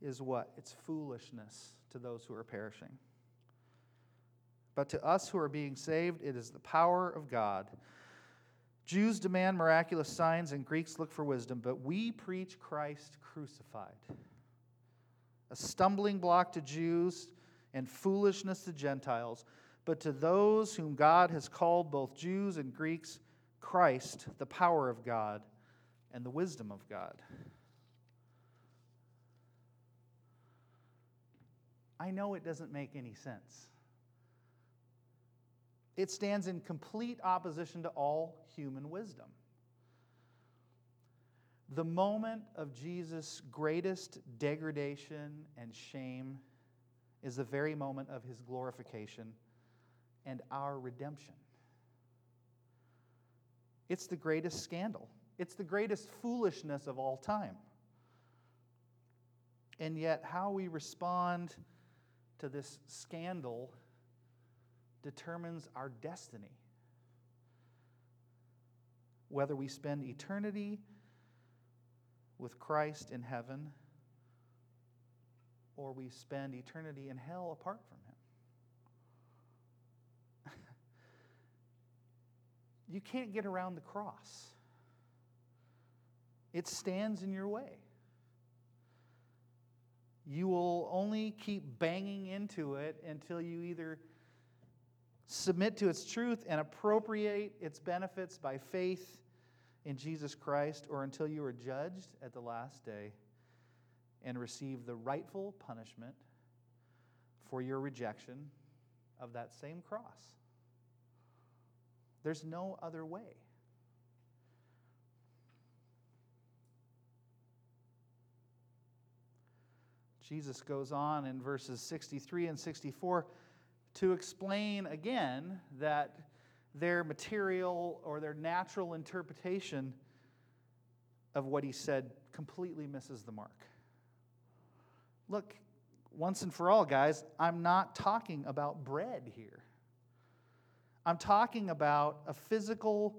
is 0.01 0.23
what? 0.23 0.51
It's 0.57 0.75
foolishness 0.87 1.73
to 1.91 1.99
those 1.99 2.25
who 2.25 2.35
are 2.35 2.45
perishing. 2.45 2.99
But 4.75 4.89
to 4.91 5.05
us 5.05 5.29
who 5.29 5.39
are 5.39 5.49
being 5.49 5.77
saved, 5.77 6.23
it 6.23 6.37
is 6.37 6.51
the 6.51 6.61
power 6.61 7.11
of 7.11 7.29
God. 7.29 7.69
Jews 8.87 9.19
demand 9.19 9.59
miraculous 9.59 10.09
signs 10.09 10.53
and 10.53 10.65
Greeks 10.65 10.99
look 10.99 11.13
for 11.13 11.25
wisdom, 11.25 11.61
but 11.63 11.83
we 11.83 12.13
preach 12.13 12.59
Christ 12.59 13.19
crucified. 13.21 13.93
A 15.51 15.57
stumbling 15.57 16.19
block 16.19 16.53
to 16.53 16.61
Jews 16.61 17.29
and 17.75 17.89
foolishness 17.89 18.65
to 18.65 18.73
Gentiles, 18.73 19.45
But 19.85 20.01
to 20.01 20.13
those 20.13 20.77
whom 20.77 20.95
God 20.95 21.31
has 21.31 21.49
called, 21.49 21.91
both 21.91 22.15
Jews 22.15 22.59
and 22.59 22.75
Greeks, 22.75 23.21
Christ, 23.59 24.27
the 24.37 24.45
power 24.45 24.91
of 24.91 25.03
God 25.03 25.41
and 26.13 26.27
the 26.27 26.31
wisdom 26.31 26.71
of 26.71 26.87
God. 26.91 27.15
I 31.99 32.11
know 32.11 32.35
it 32.35 32.45
doesn't 32.45 32.71
make 32.71 32.95
any 32.95 33.15
sense. 33.15 33.69
It 35.97 36.11
stands 36.11 36.49
in 36.49 36.61
complete 36.61 37.19
opposition 37.25 37.83
to 37.85 37.89
all 37.89 38.47
human 38.55 38.91
wisdom. 38.91 39.27
The 41.75 41.85
moment 41.85 42.43
of 42.57 42.75
Jesus' 42.75 43.43
greatest 43.51 44.21
degradation 44.39 45.45
and 45.57 45.75
shame 45.75 46.39
is 47.23 47.37
the 47.37 47.45
very 47.45 47.75
moment 47.75 48.09
of 48.09 48.25
his 48.25 48.41
glorification 48.41 49.33
and 50.25 50.41
our 50.51 50.79
redemption. 50.79 51.35
It's 53.89 54.07
the 54.07 54.17
greatest 54.17 54.63
scandal, 54.63 55.09
it's 55.39 55.55
the 55.55 55.65
greatest 55.65 56.09
foolishness 56.23 56.87
of 56.87 56.99
all 56.99 57.17
time. 57.17 57.57
And 59.81 59.97
yet, 59.97 60.25
how 60.25 60.51
we 60.51 60.67
respond 60.69 61.55
to 62.41 62.49
this 62.49 62.79
scandal 62.87 63.73
determines 65.03 65.69
our 65.77 65.91
destiny. 66.01 66.57
Whether 69.29 69.55
we 69.55 69.69
spend 69.69 70.03
eternity 70.03 70.81
with 72.39 72.59
Christ 72.59 73.11
in 73.11 73.23
heaven 73.23 73.73
or 75.79 75.93
we 75.93 76.09
spend 76.09 76.55
eternity 76.55 77.09
in 77.09 77.17
hell 77.17 77.57
apart 77.59 77.79
from 77.89 77.99
Him. 80.53 80.59
you 82.89 83.01
can't 83.01 83.33
get 83.33 83.47
around 83.47 83.77
the 83.77 83.81
cross, 83.81 84.53
it 86.53 86.67
stands 86.67 87.23
in 87.23 87.33
your 87.33 87.49
way. 87.49 87.79
You 90.27 90.49
will 90.49 90.91
only 90.93 91.31
keep 91.31 91.63
banging 91.79 92.27
into 92.27 92.75
it 92.75 93.03
until 93.07 93.41
you 93.41 93.63
either 93.63 93.99
submit 95.27 95.77
to 95.79 95.89
its 95.89 96.05
truth 96.05 96.45
and 96.49 96.61
appropriate 96.61 97.53
its 97.61 97.79
benefits 97.79 98.37
by 98.37 98.59
faith 98.59 99.19
in 99.89 99.97
Jesus 99.97 100.35
Christ, 100.35 100.87
or 100.91 101.03
until 101.03 101.27
you 101.27 101.43
are 101.43 101.53
judged 101.53 102.11
at 102.23 102.35
the 102.35 102.41
last 102.41 102.85
day 102.85 103.15
and 104.23 104.39
receive 104.39 104.85
the 104.85 104.95
rightful 104.95 105.55
punishment 105.67 106.13
for 107.49 107.63
your 107.63 107.81
rejection 107.81 108.51
of 109.19 109.33
that 109.33 109.55
same 109.55 109.81
cross. 109.81 110.35
There's 112.23 112.45
no 112.45 112.79
other 112.83 113.07
way. 113.07 113.39
Jesus 120.29 120.61
goes 120.61 120.93
on 120.93 121.25
in 121.25 121.41
verses 121.41 121.81
63 121.81 122.49
and 122.49 122.61
64 122.61 123.25
to 123.95 124.13
explain 124.13 124.85
again 124.85 125.59
that 125.81 126.28
their 126.75 127.05
material 127.05 128.01
or 128.05 128.21
their 128.21 128.35
natural 128.35 128.95
interpretation 128.95 129.93
of 131.35 131.47
what 131.47 131.65
he 131.65 131.73
said 131.73 132.11
completely 132.33 132.87
misses 132.87 133.23
the 133.23 133.33
mark. 133.33 133.67
Look, 135.29 135.55
once 136.17 136.43
and 136.43 136.53
for 136.53 136.71
all, 136.71 136.85
guys, 136.85 137.25
I'm 137.39 137.63
not 137.63 137.95
talking 137.95 138.45
about 138.47 138.85
bread 138.85 139.31
here. 139.37 139.63
I'm 141.05 141.17
talking 141.17 141.71
about 141.71 142.19
a 142.27 142.35
physical, 142.35 143.17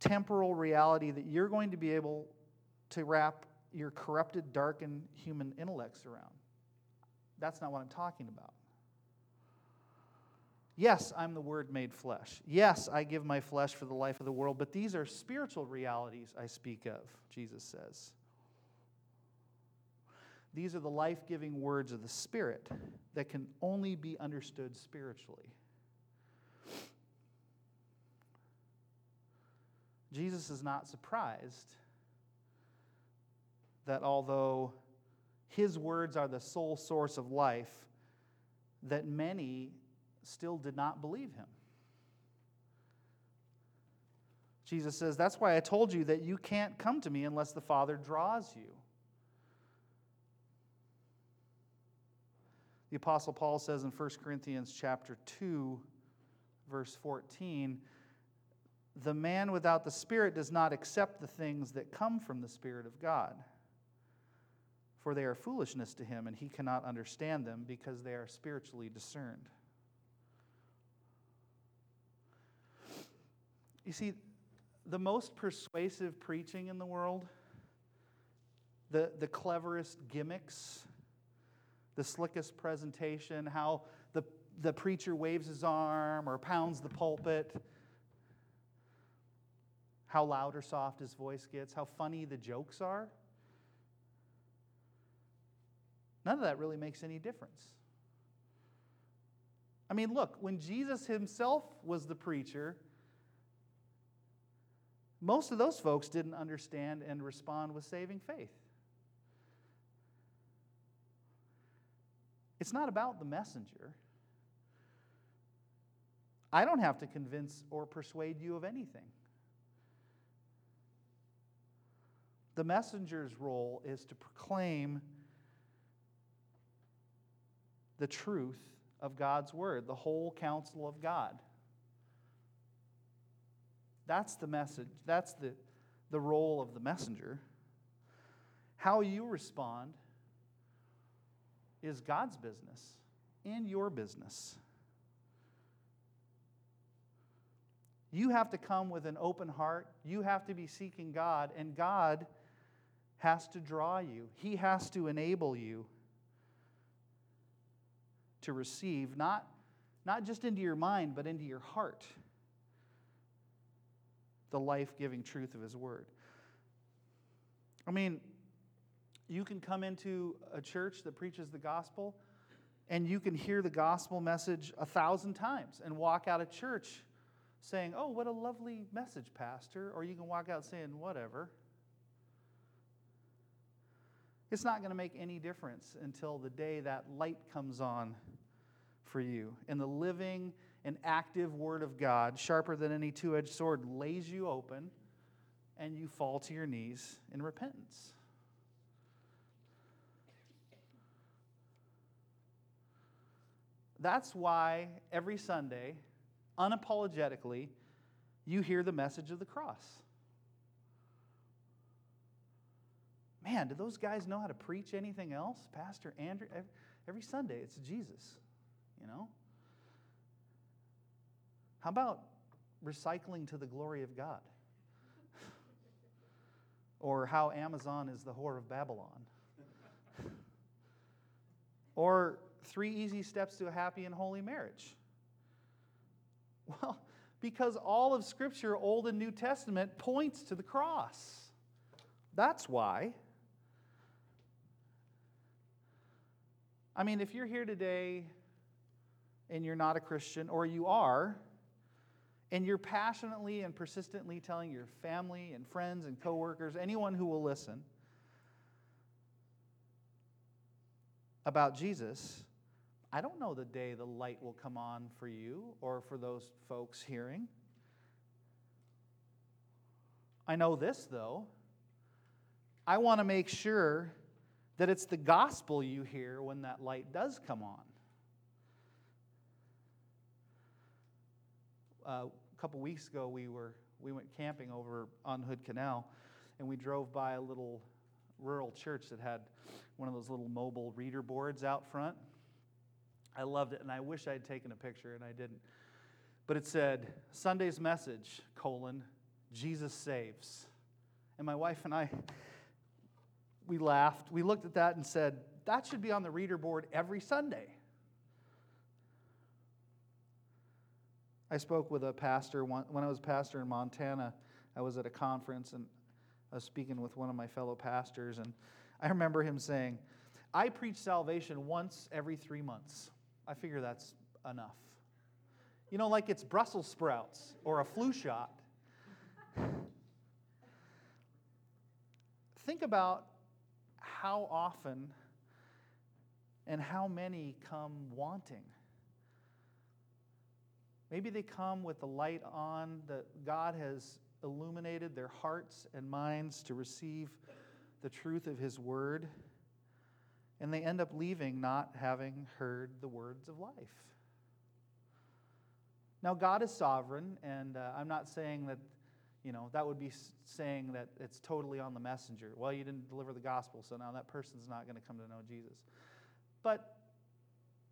temporal 0.00 0.54
reality 0.54 1.10
that 1.10 1.26
you're 1.26 1.48
going 1.48 1.70
to 1.70 1.76
be 1.76 1.92
able 1.92 2.26
to 2.90 3.04
wrap 3.04 3.46
your 3.72 3.90
corrupted, 3.90 4.52
darkened 4.52 5.02
human 5.14 5.52
intellects 5.58 6.06
around. 6.06 6.32
That's 7.38 7.60
not 7.60 7.72
what 7.72 7.80
I'm 7.80 7.88
talking 7.88 8.28
about. 8.28 8.52
Yes, 10.78 11.12
I'm 11.16 11.34
the 11.34 11.40
Word 11.40 11.72
made 11.72 11.92
flesh. 11.92 12.40
Yes, 12.46 12.88
I 12.88 13.02
give 13.02 13.26
my 13.26 13.40
flesh 13.40 13.74
for 13.74 13.84
the 13.84 13.94
life 13.94 14.20
of 14.20 14.26
the 14.26 14.32
world, 14.32 14.58
but 14.58 14.72
these 14.72 14.94
are 14.94 15.04
spiritual 15.04 15.66
realities 15.66 16.32
I 16.40 16.46
speak 16.46 16.86
of, 16.86 17.00
Jesus 17.32 17.64
says. 17.64 18.12
These 20.54 20.76
are 20.76 20.80
the 20.80 20.88
life 20.88 21.26
giving 21.26 21.60
words 21.60 21.90
of 21.90 22.00
the 22.00 22.08
Spirit 22.08 22.68
that 23.14 23.28
can 23.28 23.48
only 23.60 23.96
be 23.96 24.16
understood 24.20 24.76
spiritually. 24.76 25.52
Jesus 30.12 30.48
is 30.48 30.62
not 30.62 30.86
surprised 30.86 31.74
that 33.84 34.04
although 34.04 34.72
his 35.48 35.76
words 35.76 36.16
are 36.16 36.28
the 36.28 36.40
sole 36.40 36.76
source 36.76 37.18
of 37.18 37.32
life, 37.32 37.72
that 38.84 39.08
many 39.08 39.72
still 40.22 40.58
did 40.58 40.76
not 40.76 41.00
believe 41.00 41.32
him. 41.34 41.46
Jesus 44.64 44.96
says, 44.98 45.16
That's 45.16 45.40
why 45.40 45.56
I 45.56 45.60
told 45.60 45.92
you 45.92 46.04
that 46.04 46.22
you 46.22 46.36
can't 46.36 46.76
come 46.78 47.00
to 47.00 47.10
me 47.10 47.24
unless 47.24 47.52
the 47.52 47.60
Father 47.60 47.96
draws 47.96 48.54
you. 48.54 48.68
The 52.90 52.96
apostle 52.96 53.32
Paul 53.32 53.58
says 53.58 53.84
in 53.84 53.90
1 53.90 54.10
Corinthians 54.22 54.74
chapter 54.78 55.18
2 55.40 55.80
verse 56.70 56.96
14, 57.02 57.78
the 59.04 59.14
man 59.14 59.52
without 59.52 59.84
the 59.84 59.90
spirit 59.90 60.34
does 60.34 60.50
not 60.50 60.72
accept 60.72 61.20
the 61.20 61.26
things 61.26 61.72
that 61.72 61.92
come 61.92 62.18
from 62.18 62.40
the 62.40 62.48
spirit 62.48 62.86
of 62.86 63.00
God. 63.00 63.34
For 65.02 65.14
they 65.14 65.24
are 65.24 65.34
foolishness 65.34 65.94
to 65.94 66.04
him 66.04 66.26
and 66.26 66.36
he 66.36 66.48
cannot 66.48 66.84
understand 66.84 67.46
them 67.46 67.64
because 67.66 68.02
they 68.02 68.12
are 68.12 68.26
spiritually 68.26 68.90
discerned. 68.92 69.48
You 73.88 73.94
see, 73.94 74.12
the 74.84 74.98
most 74.98 75.34
persuasive 75.34 76.20
preaching 76.20 76.66
in 76.66 76.76
the 76.76 76.84
world, 76.84 77.24
the, 78.90 79.10
the 79.18 79.26
cleverest 79.26 79.96
gimmicks, 80.10 80.80
the 81.94 82.04
slickest 82.04 82.54
presentation, 82.58 83.46
how 83.46 83.80
the, 84.12 84.24
the 84.60 84.74
preacher 84.74 85.16
waves 85.16 85.48
his 85.48 85.64
arm 85.64 86.28
or 86.28 86.36
pounds 86.36 86.82
the 86.82 86.90
pulpit, 86.90 87.56
how 90.06 90.22
loud 90.22 90.54
or 90.54 90.60
soft 90.60 91.00
his 91.00 91.14
voice 91.14 91.46
gets, 91.50 91.72
how 91.72 91.86
funny 91.96 92.26
the 92.26 92.36
jokes 92.36 92.82
are. 92.82 93.08
None 96.26 96.34
of 96.34 96.42
that 96.42 96.58
really 96.58 96.76
makes 96.76 97.02
any 97.02 97.18
difference. 97.18 97.68
I 99.88 99.94
mean, 99.94 100.12
look, 100.12 100.36
when 100.42 100.58
Jesus 100.58 101.06
himself 101.06 101.64
was 101.82 102.04
the 102.04 102.14
preacher, 102.14 102.76
most 105.20 105.50
of 105.50 105.58
those 105.58 105.80
folks 105.80 106.08
didn't 106.08 106.34
understand 106.34 107.02
and 107.06 107.22
respond 107.22 107.74
with 107.74 107.84
saving 107.84 108.20
faith. 108.20 108.52
It's 112.60 112.72
not 112.72 112.88
about 112.88 113.18
the 113.18 113.24
messenger. 113.24 113.94
I 116.52 116.64
don't 116.64 116.80
have 116.80 116.98
to 116.98 117.06
convince 117.06 117.62
or 117.70 117.86
persuade 117.86 118.40
you 118.40 118.56
of 118.56 118.64
anything. 118.64 119.02
The 122.54 122.64
messenger's 122.64 123.32
role 123.38 123.82
is 123.84 124.04
to 124.06 124.14
proclaim 124.14 125.00
the 127.98 128.06
truth 128.06 128.58
of 129.00 129.16
God's 129.16 129.52
word, 129.52 129.86
the 129.86 129.94
whole 129.94 130.34
counsel 130.38 130.88
of 130.88 131.00
God. 131.00 131.38
That's 134.08 134.36
the 134.36 134.46
message, 134.46 134.88
that's 135.06 135.34
the, 135.34 135.52
the 136.10 136.18
role 136.18 136.60
of 136.60 136.72
the 136.74 136.80
messenger. 136.80 137.38
How 138.76 139.02
you 139.02 139.26
respond 139.26 139.92
is 141.82 142.00
God's 142.00 142.36
business 142.36 142.96
and 143.44 143.68
your 143.68 143.90
business. 143.90 144.56
You 148.10 148.30
have 148.30 148.50
to 148.52 148.58
come 148.58 148.88
with 148.88 149.04
an 149.04 149.18
open 149.20 149.48
heart. 149.48 149.86
You 150.04 150.22
have 150.22 150.46
to 150.46 150.54
be 150.54 150.66
seeking 150.66 151.12
God, 151.12 151.50
and 151.56 151.76
God 151.76 152.26
has 153.18 153.46
to 153.48 153.58
draw 153.58 153.98
you. 153.98 154.28
He 154.36 154.56
has 154.56 154.88
to 154.90 155.08
enable 155.08 155.54
you 155.54 155.84
to 158.40 158.54
receive, 158.54 159.18
not, 159.18 159.46
not 160.06 160.24
just 160.24 160.44
into 160.44 160.62
your 160.62 160.76
mind, 160.76 161.14
but 161.14 161.26
into 161.26 161.44
your 161.44 161.58
heart 161.58 162.04
the 164.50 164.60
life 164.60 164.96
giving 164.98 165.22
truth 165.22 165.54
of 165.54 165.62
His 165.62 165.76
Word. 165.76 166.06
I 167.86 167.90
mean, 167.90 168.20
you 169.28 169.44
can 169.44 169.60
come 169.60 169.84
into 169.84 170.36
a 170.52 170.60
church 170.60 171.02
that 171.04 171.16
preaches 171.16 171.50
the 171.50 171.58
gospel 171.58 172.14
And 172.90 173.06
you 173.06 173.20
can 173.20 173.34
hear 173.34 173.60
the 173.60 173.70
gospel 173.70 174.20
message 174.20 174.72
a 174.78 174.86
thousand 174.86 175.34
times 175.34 175.80
and 175.84 175.96
walk 175.96 176.26
out 176.26 176.40
of 176.40 176.50
church 176.50 177.04
saying, 177.60 177.92
Oh, 177.96 178.08
what 178.08 178.26
a 178.26 178.30
lovely 178.30 178.86
message, 178.92 179.26
Pastor. 179.34 179.92
Or 179.94 180.04
you 180.04 180.14
can 180.14 180.26
walk 180.26 180.48
out 180.48 180.64
saying, 180.64 180.98
Whatever. 180.98 181.50
It's 184.50 184.64
not 184.64 184.78
going 184.78 184.90
to 184.90 184.96
make 184.96 185.12
any 185.18 185.38
difference 185.38 185.94
until 186.02 186.38
the 186.38 186.48
day 186.48 186.80
that 186.80 187.04
light 187.18 187.36
comes 187.52 187.82
on 187.82 188.14
for 189.04 189.20
you. 189.20 189.54
And 189.68 189.78
the 189.78 189.86
living 189.86 190.54
and 190.84 190.96
active 191.04 191.54
Word 191.54 191.82
of 191.82 191.98
God, 191.98 192.38
sharper 192.38 192.76
than 192.76 192.92
any 192.92 193.10
two 193.10 193.36
edged 193.36 193.52
sword, 193.52 193.84
lays 193.84 194.28
you 194.28 194.48
open 194.48 194.90
and 195.78 195.96
you 195.96 196.08
fall 196.08 196.40
to 196.40 196.54
your 196.54 196.66
knees 196.66 197.16
in 197.32 197.42
repentance. 197.42 198.12
That's 204.00 204.34
why 204.34 204.88
every 205.12 205.36
Sunday, 205.36 205.96
unapologetically, 206.58 207.68
you 208.46 208.60
hear 208.62 208.82
the 208.82 208.92
message 208.92 209.30
of 209.30 209.38
the 209.38 209.44
cross. 209.44 209.84
Man, 213.44 213.68
do 213.68 213.74
those 213.74 213.96
guys 213.96 214.28
know 214.28 214.38
how 214.38 214.46
to 214.46 214.54
preach 214.54 214.94
anything 214.94 215.32
else? 215.32 215.58
Pastor 215.72 216.14
Andrew, 216.18 216.46
every 217.08 217.22
Sunday 217.22 217.60
it's 217.62 217.76
Jesus, 217.76 218.36
you 219.00 219.06
know? 219.06 219.28
How 221.80 221.90
about 221.90 222.20
recycling 222.84 223.48
to 223.50 223.56
the 223.56 223.66
glory 223.66 224.02
of 224.02 224.16
God? 224.16 224.40
or 227.00 227.26
how 227.26 227.50
Amazon 227.50 228.08
is 228.08 228.22
the 228.22 228.32
whore 228.32 228.56
of 228.56 228.68
Babylon? 228.68 229.24
or 231.96 232.38
three 232.64 232.90
easy 232.90 233.22
steps 233.22 233.56
to 233.56 233.66
a 233.66 233.70
happy 233.70 234.04
and 234.04 234.14
holy 234.14 234.40
marriage? 234.40 234.94
Well, 236.82 236.98
because 237.40 237.76
all 237.76 238.14
of 238.14 238.24
Scripture, 238.24 238.76
Old 238.76 239.06
and 239.06 239.18
New 239.18 239.30
Testament, 239.30 239.96
points 239.96 240.42
to 240.44 240.54
the 240.54 240.62
cross. 240.62 241.48
That's 242.34 242.68
why. 242.68 243.12
I 246.94 247.04
mean, 247.04 247.20
if 247.20 247.34
you're 247.34 247.46
here 247.46 247.64
today 247.64 248.24
and 249.48 249.64
you're 249.64 249.76
not 249.76 249.96
a 249.96 250.00
Christian, 250.00 250.48
or 250.48 250.66
you 250.66 250.86
are, 250.86 251.36
and 252.50 252.64
you're 252.64 252.78
passionately 252.78 253.62
and 253.62 253.74
persistently 253.74 254.40
telling 254.40 254.70
your 254.70 254.86
family 255.02 255.52
and 255.54 255.66
friends 255.68 256.06
and 256.06 256.18
coworkers, 256.20 256.76
anyone 256.76 257.14
who 257.14 257.26
will 257.26 257.42
listen, 257.42 257.82
about 261.48 261.76
Jesus, 261.76 262.44
I 263.10 263.22
don't 263.22 263.40
know 263.40 263.54
the 263.54 263.64
day 263.64 263.94
the 263.94 264.04
light 264.04 264.36
will 264.42 264.52
come 264.52 264.76
on 264.76 265.08
for 265.18 265.26
you 265.26 265.64
or 265.80 266.02
for 266.02 266.18
those 266.18 266.42
folks 266.68 267.02
hearing. 267.02 267.48
I 270.46 270.56
know 270.56 270.76
this, 270.76 271.08
though. 271.10 271.46
I 272.86 272.98
want 272.98 273.20
to 273.20 273.24
make 273.24 273.48
sure 273.48 274.12
that 274.76 274.88
it's 274.90 275.06
the 275.06 275.16
gospel 275.16 275.82
you 275.82 276.02
hear 276.02 276.42
when 276.42 276.62
that 276.62 276.82
light 276.82 277.12
does 277.12 277.40
come 277.46 277.62
on. 277.62 277.80
Uh, 282.06 282.24
a 282.58 282.60
couple 282.60 282.80
weeks 282.80 283.06
ago, 283.06 283.28
we, 283.28 283.46
were, 283.46 283.74
we 284.00 284.10
went 284.10 284.26
camping 284.36 284.72
over 284.72 285.06
on 285.24 285.42
Hood 285.42 285.64
Canal, 285.64 286.10
and 286.58 286.66
we 286.66 286.76
drove 286.76 287.12
by 287.12 287.34
a 287.34 287.40
little 287.40 287.80
rural 288.40 288.72
church 288.72 289.10
that 289.10 289.20
had 289.20 289.42
one 289.96 290.08
of 290.08 290.14
those 290.14 290.28
little 290.28 290.48
mobile 290.48 290.92
reader 290.96 291.22
boards 291.22 291.62
out 291.62 291.90
front. 291.92 292.16
I 293.36 293.44
loved 293.44 293.74
it, 293.74 293.80
and 293.80 293.92
I 293.92 294.00
wish 294.00 294.26
I 294.26 294.32
had 294.32 294.46
taken 294.46 294.72
a 294.72 294.74
picture, 294.74 295.14
and 295.14 295.22
I 295.22 295.32
didn't. 295.32 295.60
But 296.48 296.56
it 296.56 296.66
said, 296.66 297.06
Sunday's 297.30 297.78
message, 297.78 298.40
colon, 298.56 299.04
Jesus 299.52 299.94
saves. 299.94 300.66
And 301.38 301.46
my 301.46 301.54
wife 301.54 301.78
and 301.84 301.94
I 301.94 302.10
we 303.68 303.78
laughed. 303.78 304.32
We 304.32 304.42
looked 304.42 304.64
at 304.64 304.74
that 304.74 304.96
and 304.96 305.06
said, 305.06 305.38
that 305.66 305.86
should 305.86 306.00
be 306.00 306.10
on 306.10 306.22
the 306.22 306.30
reader 306.30 306.56
board 306.56 306.86
every 306.92 307.20
Sunday. 307.20 307.66
I 311.50 311.56
spoke 311.56 311.90
with 311.90 312.04
a 312.04 312.12
pastor 312.12 312.64
when 312.64 313.04
I 313.04 313.06
was 313.06 313.18
a 313.18 313.22
pastor 313.22 313.60
in 313.62 313.68
Montana. 313.68 314.34
I 314.76 314.82
was 314.82 314.98
at 314.98 315.06
a 315.06 315.10
conference 315.10 315.72
and 315.72 315.86
I 316.52 316.56
was 316.56 316.64
speaking 316.64 317.00
with 317.00 317.16
one 317.16 317.30
of 317.30 317.34
my 317.34 317.46
fellow 317.46 317.74
pastors, 317.74 318.38
and 318.38 318.52
I 319.02 319.08
remember 319.08 319.42
him 319.42 319.58
saying, 319.58 319.98
I 320.54 320.70
preach 320.70 320.96
salvation 320.96 321.66
once 321.66 322.08
every 322.10 322.36
three 322.36 322.62
months. 322.62 323.10
I 323.46 323.54
figure 323.54 323.80
that's 323.80 324.14
enough. 324.50 324.76
You 325.90 325.98
know, 325.98 326.08
like 326.08 326.28
it's 326.28 326.44
Brussels 326.44 326.86
sprouts 326.86 327.54
or 327.64 327.80
a 327.80 327.84
flu 327.84 328.12
shot. 328.12 328.50
Think 332.66 332.82
about 332.82 333.24
how 333.96 334.48
often 334.50 335.08
and 336.66 336.80
how 336.80 337.08
many 337.08 337.56
come 337.68 337.92
wanting. 338.14 338.64
Maybe 341.10 341.30
they 341.30 341.42
come 341.42 341.82
with 341.82 342.00
the 342.00 342.06
light 342.06 342.42
on 342.52 343.00
that 343.08 343.24
God 343.44 343.74
has 343.74 344.18
illuminated 344.44 345.16
their 345.16 345.28
hearts 345.28 345.86
and 345.94 346.08
minds 346.08 346.62
to 346.64 346.74
receive 346.74 347.30
the 348.02 348.10
truth 348.10 348.46
of 348.46 348.58
His 348.58 348.78
Word, 348.78 349.26
and 350.60 350.72
they 350.72 350.82
end 350.82 351.00
up 351.00 351.10
leaving 351.14 351.60
not 351.60 351.90
having 351.98 352.46
heard 352.58 352.90
the 353.00 353.08
words 353.08 353.48
of 353.48 353.58
life. 353.58 353.72
Now, 356.22 356.34
God 356.34 356.62
is 356.62 356.72
sovereign, 356.72 357.38
and 357.42 357.76
uh, 357.76 357.90
I'm 357.96 358.08
not 358.08 358.28
saying 358.28 358.66
that 358.66 358.78
you 359.44 359.52
know, 359.52 359.70
that 359.72 359.86
would 359.86 359.98
be 359.98 360.10
saying 360.44 360.92
that 360.92 361.08
it's 361.20 361.40
totally 361.40 361.80
on 361.80 361.94
the 361.94 362.00
messenger. 362.00 362.50
Well, 362.56 362.72
you 362.72 362.84
didn't 362.84 363.08
deliver 363.08 363.32
the 363.32 363.40
gospel, 363.40 363.82
so 363.88 363.96
now 363.96 364.10
that 364.12 364.26
person's 364.28 364.68
not 364.68 364.84
going 364.84 364.96
to 364.96 365.00
come 365.00 365.16
to 365.16 365.28
know 365.28 365.40
Jesus. 365.48 365.78
But 366.62 366.96